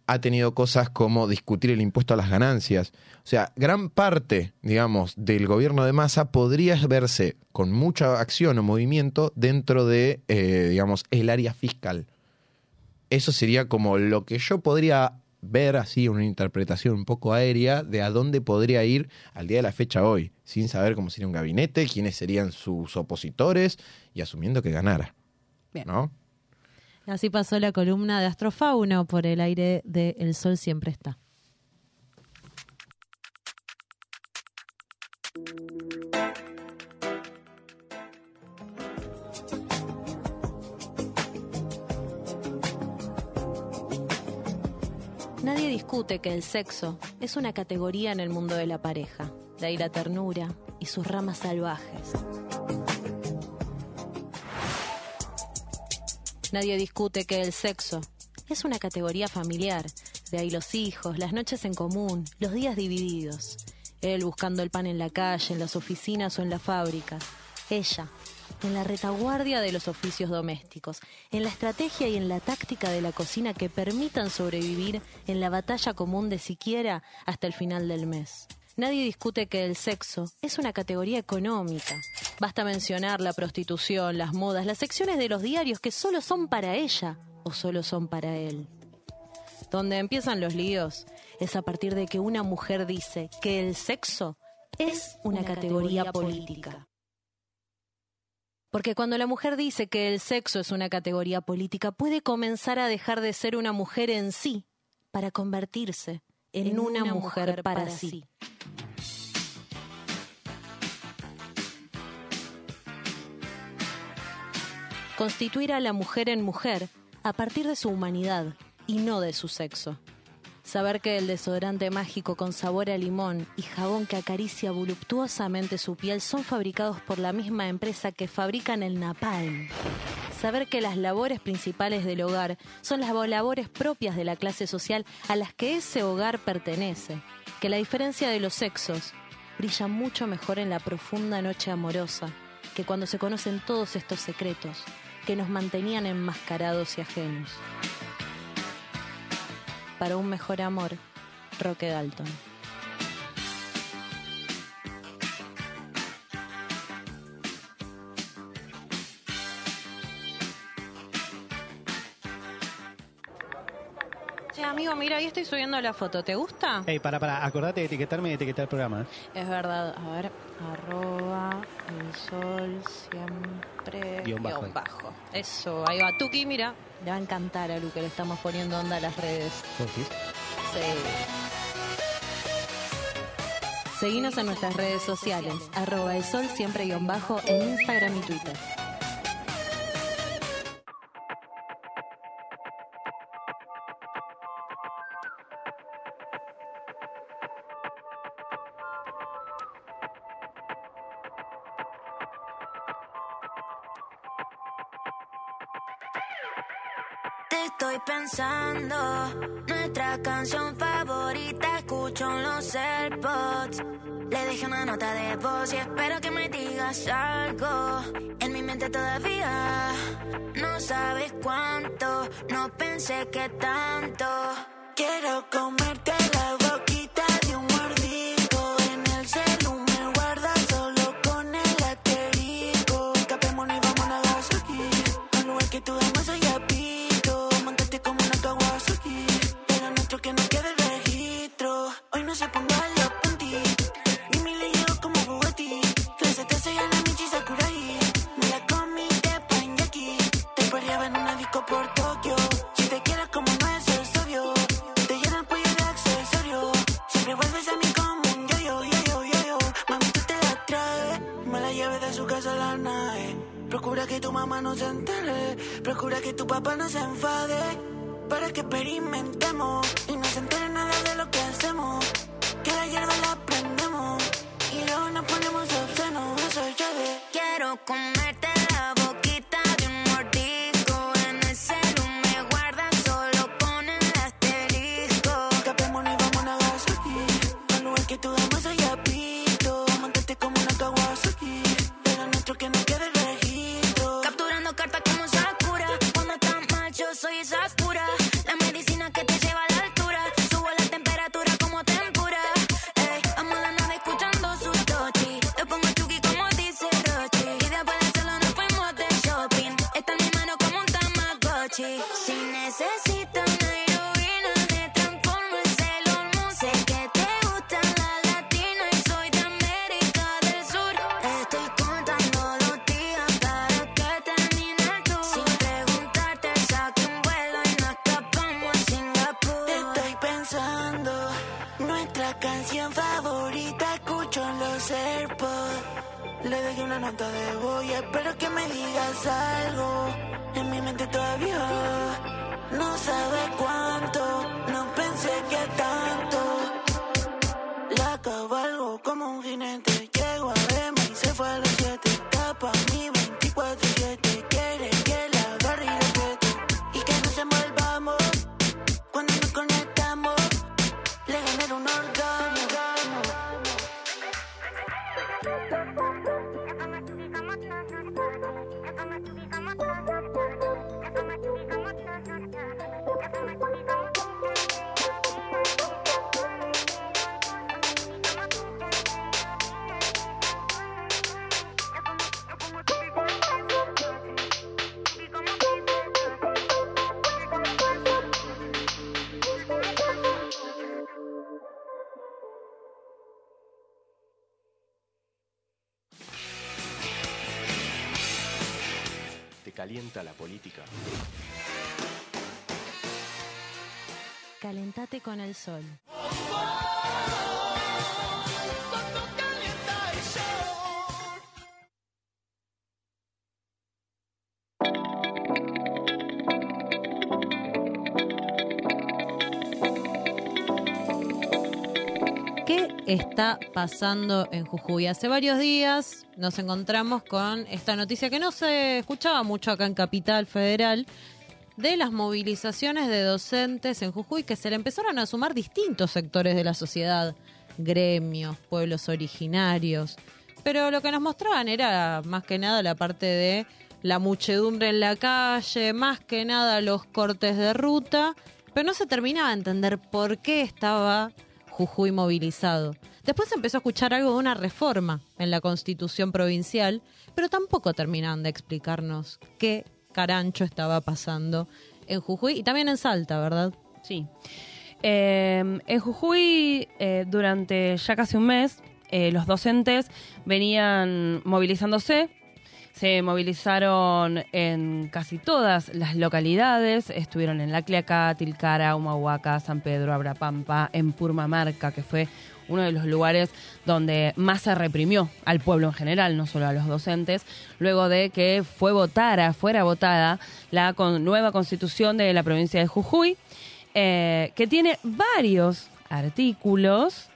[0.08, 2.92] ha tenido cosas como discutir el impuesto a las ganancias.
[3.18, 8.64] O sea, gran parte, digamos, del gobierno de Massa podría verse con mucha acción o
[8.64, 12.08] movimiento dentro de, eh, digamos, el área fiscal.
[13.10, 18.02] Eso sería como lo que yo podría ver así, una interpretación un poco aérea de
[18.02, 21.34] a dónde podría ir al día de la fecha hoy, sin saber cómo sería un
[21.34, 23.78] gabinete, quiénes serían sus opositores
[24.14, 25.16] y asumiendo que ganara.
[25.74, 25.88] Bien.
[25.88, 26.12] ¿No?
[27.06, 31.18] Así pasó la columna de Astrofauno por el aire de El Sol Siempre Está.
[45.80, 49.78] Discute que el sexo es una categoría en el mundo de la pareja, de ahí
[49.78, 52.12] la ternura y sus ramas salvajes.
[56.52, 58.02] Nadie discute que el sexo
[58.50, 59.86] es una categoría familiar,
[60.32, 63.56] de ahí los hijos, las noches en común, los días divididos.
[64.02, 67.24] Él buscando el pan en la calle, en las oficinas o en las fábricas.
[67.70, 68.10] Ella,
[68.64, 71.00] en la retaguardia de los oficios domésticos,
[71.32, 75.50] en la estrategia y en la táctica de la cocina que permitan sobrevivir en la
[75.50, 78.48] batalla común de siquiera hasta el final del mes.
[78.76, 81.96] Nadie discute que el sexo es una categoría económica.
[82.40, 86.76] Basta mencionar la prostitución, las modas, las secciones de los diarios que solo son para
[86.76, 88.68] ella o solo son para él.
[89.70, 91.06] Donde empiezan los líos
[91.40, 94.38] es a partir de que una mujer dice que el sexo
[94.78, 96.88] es una, categoría, política.
[98.70, 102.88] Porque cuando la mujer dice que el sexo es una categoría política, puede comenzar a
[102.88, 104.66] dejar de ser una mujer en sí
[105.12, 106.22] para convertirse
[106.54, 108.24] en, una, mujer, para, sí.
[115.18, 116.90] Constituir a la mujer en mujer
[117.24, 118.54] a partir de su humanidad
[118.86, 119.98] y no de su sexo.
[120.70, 125.96] Saber que el desodorante mágico con sabor a limón y jabón que acaricia voluptuosamente su
[125.96, 129.68] piel son fabricados por la misma empresa que fabrican el napalm.
[130.40, 135.08] Saber que las labores principales del hogar son las labores propias de la clase social
[135.28, 137.20] a las que ese hogar pertenece.
[137.62, 139.14] Que la diferencia de los sexos
[139.58, 142.30] brilla mucho mejor en la profunda noche amorosa
[142.76, 144.84] que cuando se conocen todos estos secretos
[145.26, 147.50] que nos mantenían enmascarados y ajenos
[150.00, 150.92] para un mejor amor,
[151.60, 152.28] Roque Dalton.
[164.54, 166.24] Che, amigo, mira, ahí estoy subiendo la foto.
[166.24, 166.84] ¿Te gusta?
[166.86, 169.02] Ey, para, para, acordate de etiquetarme y etiquetar el programa.
[169.02, 169.06] ¿eh?
[169.36, 169.96] Es verdad.
[169.96, 170.32] A ver,
[170.74, 174.66] arroba el sol siempre Guión bajo.
[174.74, 175.14] bajo.
[175.32, 176.18] Eso, ahí va.
[176.18, 176.74] Tuki, mira,
[177.04, 179.52] le va a encantar a Lu que le estamos poniendo onda a las redes.
[179.78, 180.08] ¿Vos decís?
[180.74, 180.80] Sí.
[184.00, 188.56] Seguinos en nuestras redes sociales, arroba el sol siempre guion bajo en Instagram y Twitter.
[209.68, 213.84] Nuestra canción favorita escucho en los AirPods.
[214.30, 218.02] Le dejé una nota de voz y espero que me digas algo.
[218.40, 219.92] En mi mente todavía
[220.56, 224.26] no sabes cuánto, no pensé que tanto.
[224.96, 226.69] Quiero comerte la boquita
[264.40, 265.58] mamá no se entere.
[265.84, 267.62] Procura que tu papá no se enfade.
[268.30, 272.06] Para que experimentemos y no se entere nada de lo que hacemos.
[272.64, 274.24] Que la hierba la prendemos
[274.78, 276.42] y luego nos ponemos obscenos.
[276.48, 277.08] Eso es llave.
[277.34, 278.39] Quiero comerte
[337.02, 340.08] Nota de voz y espero que me digas algo.
[340.56, 341.60] En mi mente todavía
[342.72, 344.22] no sabe cuánto,
[344.74, 346.40] no pensé que tanto.
[347.98, 349.89] La cabalgo como un jinete,
[405.50, 405.84] Calentate con el sol.
[422.66, 425.08] ¿Qué está pasando en Jujuy?
[425.08, 429.96] Hace varios días nos encontramos con esta noticia que no se escuchaba mucho acá en
[429.96, 431.08] Capital Federal
[431.80, 436.54] de las movilizaciones de docentes en Jujuy que se le empezaron a sumar distintos sectores
[436.54, 437.34] de la sociedad,
[437.78, 440.18] gremios, pueblos originarios.
[440.66, 443.66] Pero lo que nos mostraban era más que nada la parte de
[444.02, 448.36] la muchedumbre en la calle, más que nada los cortes de ruta,
[448.74, 451.32] pero no se terminaba de entender por qué estaba
[451.70, 452.94] Jujuy movilizado.
[453.24, 457.02] Después se empezó a escuchar algo de una reforma en la constitución provincial,
[457.36, 459.86] pero tampoco terminaban de explicarnos qué
[460.20, 461.70] carancho estaba pasando
[462.06, 463.74] en Jujuy y también en Salta, ¿verdad?
[464.02, 464.28] Sí.
[465.02, 470.12] Eh, en Jujuy, eh, durante ya casi un mes, eh, los docentes
[470.44, 472.30] venían movilizándose.
[472.92, 477.10] Se movilizaron en casi todas las localidades.
[477.10, 482.28] Estuvieron en La Quiaca, Tilcara, Humahuaca, San Pedro, Abrapampa, en Purmamarca, que fue
[482.70, 483.50] uno de los lugares
[483.86, 487.44] donde más se reprimió al pueblo en general, no solo a los docentes,
[487.80, 490.40] luego de que fue votada, fuera votada
[490.72, 493.38] la con- nueva constitución de la provincia de Jujuy,
[493.96, 497.28] eh, que tiene varios artículos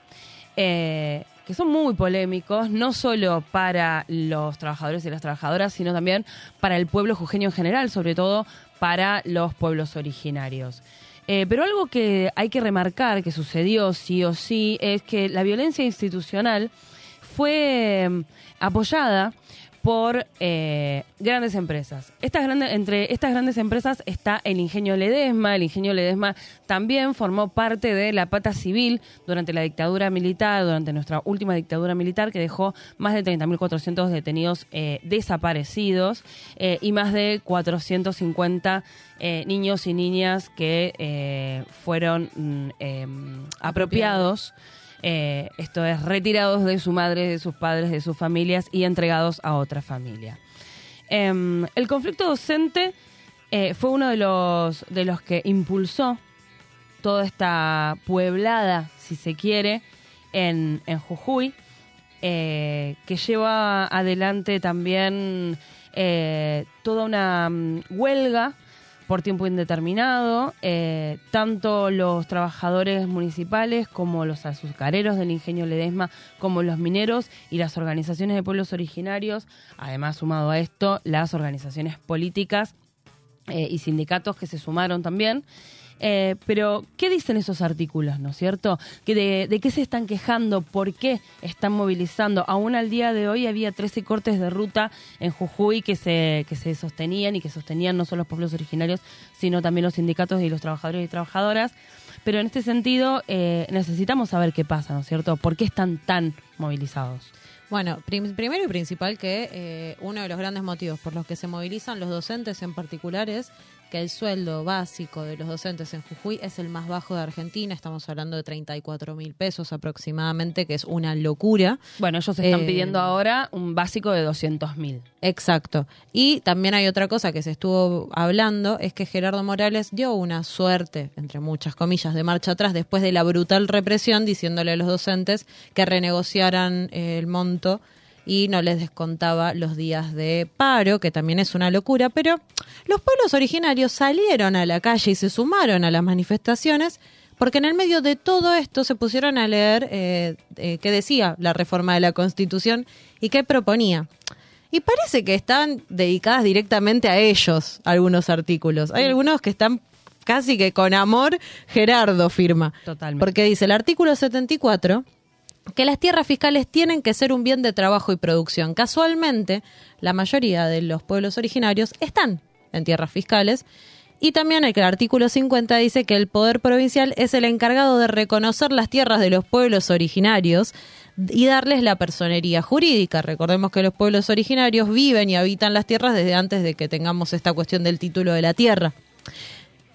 [0.56, 6.24] eh, que son muy polémicos, no solo para los trabajadores y las trabajadoras, sino también
[6.60, 8.46] para el pueblo jujeño en general, sobre todo
[8.78, 10.82] para los pueblos originarios.
[11.26, 15.42] Eh, pero algo que hay que remarcar que sucedió sí o sí es que la
[15.42, 16.70] violencia institucional
[17.22, 18.20] fue mm,
[18.60, 19.32] apoyada
[19.84, 22.10] por eh, grandes empresas.
[22.22, 25.54] Estas grandes, entre estas grandes empresas está el Ingenio Ledesma.
[25.54, 30.94] El Ingenio Ledesma también formó parte de la pata civil durante la dictadura militar, durante
[30.94, 36.24] nuestra última dictadura militar, que dejó más de 30.400 detenidos eh, desaparecidos
[36.56, 38.84] eh, y más de 450
[39.20, 44.54] eh, niños y niñas que fueron mm, em, apropiados.
[45.06, 49.38] Eh, esto es, retirados de su madre, de sus padres, de sus familias y entregados
[49.44, 50.38] a otra familia.
[51.10, 52.94] Em, el conflicto docente
[53.50, 56.16] eh, fue uno de los, de los que impulsó
[57.02, 59.82] toda esta pueblada, si se quiere,
[60.32, 61.52] en, en Jujuy,
[62.22, 65.58] eh, que lleva adelante también
[66.82, 68.54] toda una mm, huelga
[69.06, 70.54] por tiempo indeterminado.
[70.62, 77.58] eh, tanto los trabajadores municipales como los azucareros del ingenio Ledesma, como los mineros y
[77.58, 79.46] las organizaciones de pueblos originarios,
[79.76, 82.74] además sumado a esto, las organizaciones políticas
[83.48, 85.44] eh, y sindicatos que se sumaron también.
[86.06, 88.78] Eh, pero, ¿qué dicen esos artículos, no es cierto?
[89.06, 90.60] ¿Que de, ¿De qué se están quejando?
[90.60, 92.44] ¿Por qué están movilizando?
[92.46, 96.56] Aún al día de hoy había 13 cortes de ruta en Jujuy que se, que
[96.56, 99.00] se sostenían y que sostenían no solo los pueblos originarios,
[99.38, 101.72] sino también los sindicatos y los trabajadores y trabajadoras.
[102.22, 105.36] Pero en este sentido, eh, necesitamos saber qué pasa, ¿no es cierto?
[105.38, 107.24] ¿Por qué están tan movilizados?
[107.70, 111.34] Bueno, prim- primero y principal que eh, uno de los grandes motivos por los que
[111.34, 113.50] se movilizan los docentes en particular es
[113.94, 117.72] que el sueldo básico de los docentes en Jujuy es el más bajo de Argentina.
[117.72, 121.78] Estamos hablando de 34 mil pesos aproximadamente, que es una locura.
[122.00, 125.00] Bueno, ellos están Eh, pidiendo ahora un básico de 200 mil.
[125.22, 125.86] Exacto.
[126.12, 130.42] Y también hay otra cosa que se estuvo hablando, es que Gerardo Morales dio una
[130.42, 134.88] suerte, entre muchas comillas, de marcha atrás después de la brutal represión, diciéndole a los
[134.88, 137.80] docentes que renegociaran el monto
[138.26, 142.40] y no les descontaba los días de paro, que también es una locura, pero
[142.86, 147.00] los pueblos originarios salieron a la calle y se sumaron a las manifestaciones
[147.38, 151.34] porque en el medio de todo esto se pusieron a leer eh, eh, qué decía
[151.38, 152.86] la reforma de la Constitución
[153.20, 154.06] y qué proponía.
[154.70, 158.90] Y parece que están dedicadas directamente a ellos algunos artículos.
[158.92, 159.80] Hay algunos que están
[160.24, 162.72] casi que con amor, Gerardo firma.
[162.84, 163.24] Totalmente.
[163.24, 165.04] Porque dice el artículo 74
[165.74, 168.74] que las tierras fiscales tienen que ser un bien de trabajo y producción.
[168.74, 169.62] Casualmente,
[170.00, 172.40] la mayoría de los pueblos originarios están
[172.72, 173.64] en tierras fiscales.
[174.20, 178.72] Y también el, artículo 50 dice que el poder provincial es el encargado de reconocer
[178.72, 180.72] las tierras de los pueblos originarios
[181.16, 183.22] y darles la personería jurídica.
[183.22, 187.32] Recordemos que los pueblos originarios viven y habitan las tierras desde antes de que tengamos
[187.32, 188.94] esta cuestión del título de la tierra.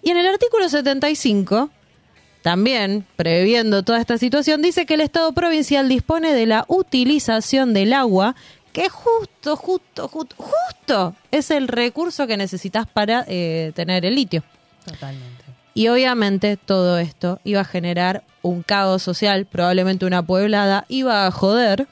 [0.02, 1.70] Y en el artículo 75
[2.50, 7.94] también, previendo toda esta situación, dice que el Estado provincial dispone de la utilización del
[7.94, 8.36] agua,
[8.74, 14.44] que justo, justo, justo, justo es el recurso que necesitas para eh, tener el litio.
[14.84, 15.44] Totalmente.
[15.76, 21.32] Y obviamente todo esto iba a generar un caos social, probablemente una pueblada, iba a
[21.32, 21.88] joder,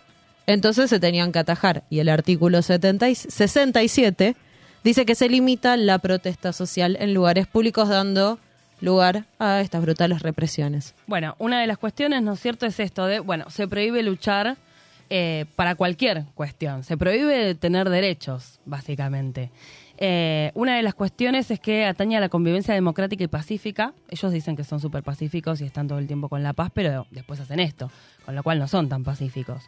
[0.48, 1.84] entonces se tenían que atajar.
[1.92, 4.36] Y el artículo 70 y 67
[4.84, 8.40] dice que se limita la protesta social en lugares públicos dando
[8.80, 10.96] lugar a estas brutales represiones.
[11.08, 14.58] Bueno, una de las cuestiones, ¿no es cierto?, es esto de, bueno, se prohíbe luchar
[15.10, 19.52] eh, para cualquier cuestión, se prohíbe tener derechos, básicamente.
[20.00, 23.94] Eh, una de las cuestiones es que atañe a la convivencia democrática y pacífica.
[24.10, 27.08] Ellos dicen que son súper pacíficos y están todo el tiempo con la paz, pero
[27.10, 27.90] después hacen esto,
[28.26, 29.64] con lo cual no son tan pacíficos.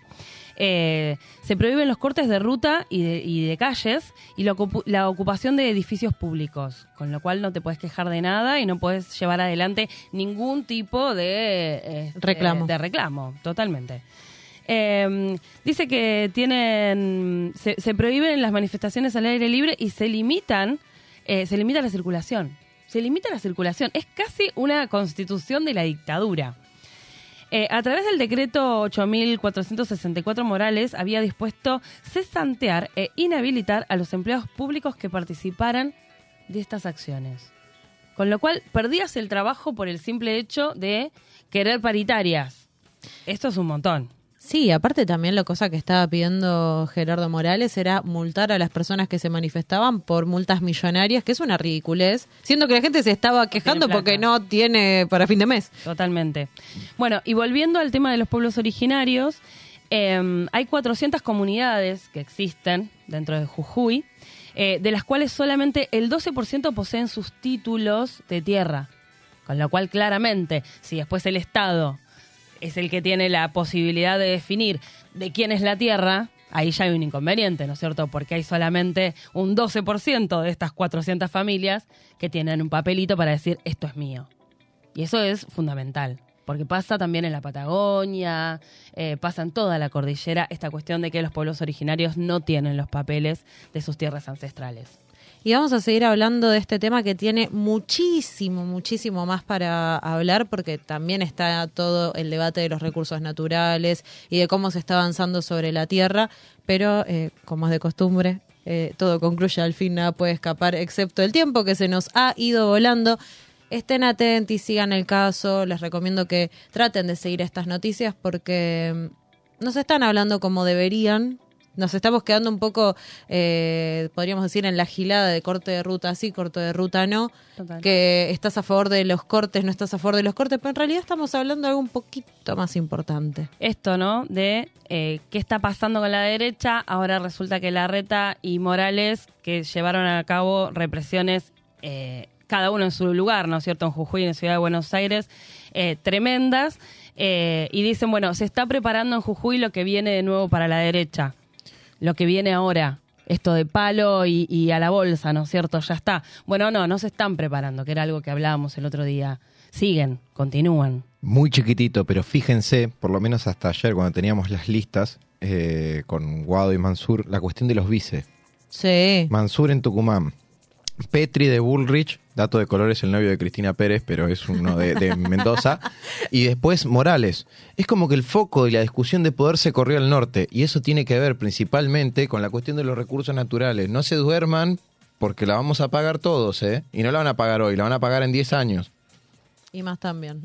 [0.60, 4.56] Eh, se prohíben los cortes de ruta y de, y de calles y la,
[4.86, 8.66] la ocupación de edificios públicos, con lo cual no te puedes quejar de nada y
[8.66, 12.68] no puedes llevar adelante ningún tipo de este, Reclamo.
[12.68, 14.02] De reclamo, totalmente.
[14.68, 20.80] Eh, dice que tienen se, se prohíben las manifestaciones al aire libre y se limitan
[21.30, 22.58] eh, se limita la circulación.
[22.88, 23.92] Se limita la circulación.
[23.94, 26.56] Es casi una constitución de la dictadura.
[27.52, 34.48] Eh, a través del decreto 8.464 Morales había dispuesto cesantear e inhabilitar a los empleados
[34.50, 35.96] públicos que participaran
[36.48, 37.52] de estas acciones.
[38.16, 41.12] Con lo cual perdías el trabajo por el simple hecho de
[41.50, 42.70] querer paritarias.
[43.26, 44.19] Esto es un montón.
[44.50, 49.08] Sí, aparte también la cosa que estaba pidiendo Gerardo Morales era multar a las personas
[49.08, 53.12] que se manifestaban por multas millonarias, que es una ridiculez, siendo que la gente se
[53.12, 55.70] estaba quejando porque no tiene para fin de mes.
[55.84, 56.48] Totalmente.
[56.98, 59.38] Bueno, y volviendo al tema de los pueblos originarios,
[59.92, 64.04] eh, hay 400 comunidades que existen dentro de Jujuy,
[64.56, 68.90] eh, de las cuales solamente el 12% poseen sus títulos de tierra.
[69.46, 72.00] Con lo cual, claramente, si después el Estado
[72.62, 74.80] es el que tiene la posibilidad de definir
[75.14, 78.08] de quién es la tierra, ahí ya hay un inconveniente, ¿no es cierto?
[78.08, 81.88] Porque hay solamente un 12% de estas 400 familias
[82.18, 84.28] que tienen un papelito para decir esto es mío.
[84.96, 88.60] Y eso es fundamental, porque pasa también en la Patagonia,
[88.94, 92.76] eh, pasa en toda la cordillera esta cuestión de que los pueblos originarios no tienen
[92.76, 95.00] los papeles de sus tierras ancestrales.
[95.42, 100.50] Y vamos a seguir hablando de este tema que tiene muchísimo, muchísimo más para hablar
[100.50, 104.96] porque también está todo el debate de los recursos naturales y de cómo se está
[104.96, 106.30] avanzando sobre la tierra,
[106.66, 111.22] pero eh, como es de costumbre, eh, todo concluye al fin, nada puede escapar excepto
[111.22, 113.18] el tiempo que se nos ha ido volando.
[113.70, 115.66] Estén atentos y sigan el caso.
[115.66, 120.66] Les recomiendo que traten de seguir estas noticias porque mm, no se están hablando como
[120.66, 121.40] deberían.
[121.80, 122.96] Nos estamos quedando un poco,
[123.30, 127.32] eh, podríamos decir, en la gilada de corte de ruta sí, corte de ruta no.
[127.56, 127.82] Total.
[127.82, 130.70] Que estás a favor de los cortes, no estás a favor de los cortes, pero
[130.70, 133.50] en realidad estamos hablando de algo un poquito más importante.
[133.60, 134.26] Esto, ¿no?
[134.30, 136.80] De eh, qué está pasando con la derecha.
[136.86, 141.52] Ahora resulta que Larreta y Morales, que llevaron a cabo represiones,
[141.82, 143.86] eh, cada uno en su lugar, ¿no es cierto?
[143.86, 145.30] En Jujuy, en Ciudad de Buenos Aires,
[145.74, 146.80] eh, tremendas.
[147.22, 150.70] eh, y dicen, bueno, se está preparando en Jujuy lo que viene de nuevo para
[150.70, 151.36] la derecha.
[152.00, 153.00] Lo que viene ahora.
[153.26, 155.80] Esto de palo y, y a la bolsa, ¿no es cierto?
[155.80, 156.24] Ya está.
[156.48, 159.40] Bueno, no, no se están preparando, que era algo que hablábamos el otro día.
[159.70, 161.04] Siguen, continúan.
[161.22, 166.44] Muy chiquitito, pero fíjense, por lo menos hasta ayer cuando teníamos las listas eh, con
[166.44, 168.26] Guado y Mansur, la cuestión de los vices.
[168.70, 169.28] Sí.
[169.30, 170.34] Mansur en Tucumán,
[171.12, 174.76] Petri de Bullrich dato de color es el novio de Cristina Pérez, pero es uno
[174.78, 175.80] de, de Mendoza.
[176.32, 177.48] Y después Morales.
[177.78, 180.48] Es como que el foco de la discusión de poder se corrió al norte.
[180.52, 183.90] Y eso tiene que ver principalmente con la cuestión de los recursos naturales.
[183.90, 184.80] No se duerman
[185.18, 186.84] porque la vamos a pagar todos, ¿eh?
[186.94, 188.92] Y no la van a pagar hoy, la van a pagar en 10 años.
[189.72, 190.42] Y más también.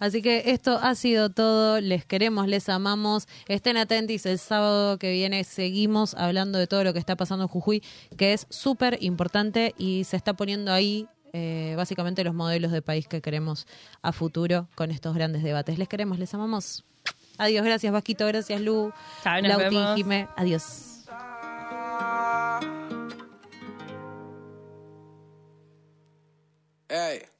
[0.00, 1.80] Así que esto ha sido todo.
[1.80, 3.28] Les queremos, les amamos.
[3.46, 4.26] Estén atentos.
[4.26, 7.82] El sábado que viene seguimos hablando de todo lo que está pasando en Jujuy,
[8.16, 13.06] que es súper importante y se está poniendo ahí eh, básicamente los modelos de país
[13.06, 13.66] que queremos
[14.02, 15.78] a futuro con estos grandes debates.
[15.78, 16.84] Les queremos, les amamos.
[17.38, 18.92] Adiós, gracias Vasquito, gracias Lu,
[19.24, 19.76] nos Lauti.
[19.96, 20.28] Jime.
[20.36, 21.06] Adiós.
[26.88, 27.39] Ey.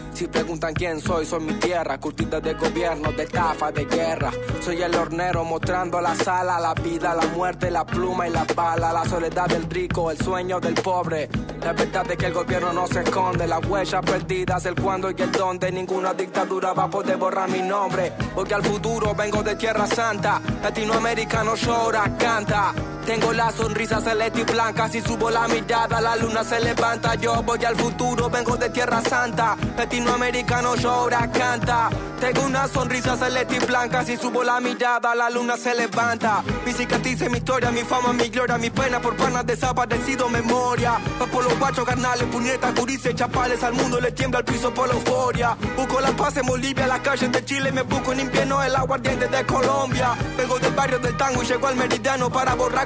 [0.21, 4.29] Si preguntan quién soy, soy mi tierra, curtida de gobierno, de estafa, de guerra.
[4.63, 8.93] Soy el hornero mostrando la sala, la vida, la muerte, la pluma y la bala,
[8.93, 11.27] la soledad del rico, el sueño del pobre.
[11.63, 15.19] La verdad es que el gobierno no se esconde, las huellas perdidas, el cuándo y
[15.19, 15.71] el dónde.
[15.71, 20.39] Ninguna dictadura va a poder borrar mi nombre, porque al futuro vengo de Tierra Santa.
[20.61, 22.75] Latinoamericano llora, canta.
[23.05, 27.15] Tengo la sonrisa celeste y blanca, si subo la mirada la luna se levanta.
[27.15, 29.57] Yo voy al futuro, vengo de Tierra Santa.
[29.75, 31.89] Latinoamericano llora, canta.
[32.19, 36.43] Tengo una sonrisa celeste y blanca, si subo la mirada la luna se levanta.
[36.65, 40.99] Mi cicatriz mi historia, mi fama, mi gloria, mi pena por panas desaparecido memoria.
[41.19, 44.87] Va por los guachos carnales, puñetas, gurises, chapales, al mundo le tiembla el piso por
[44.87, 45.57] la euforia.
[45.75, 49.27] Busco la paz en Bolivia, las calles de Chile, me busco en invierno el aguardiente
[49.27, 50.13] de Colombia.
[50.37, 52.85] Vengo del barrio del tango y llego al meridiano para borrar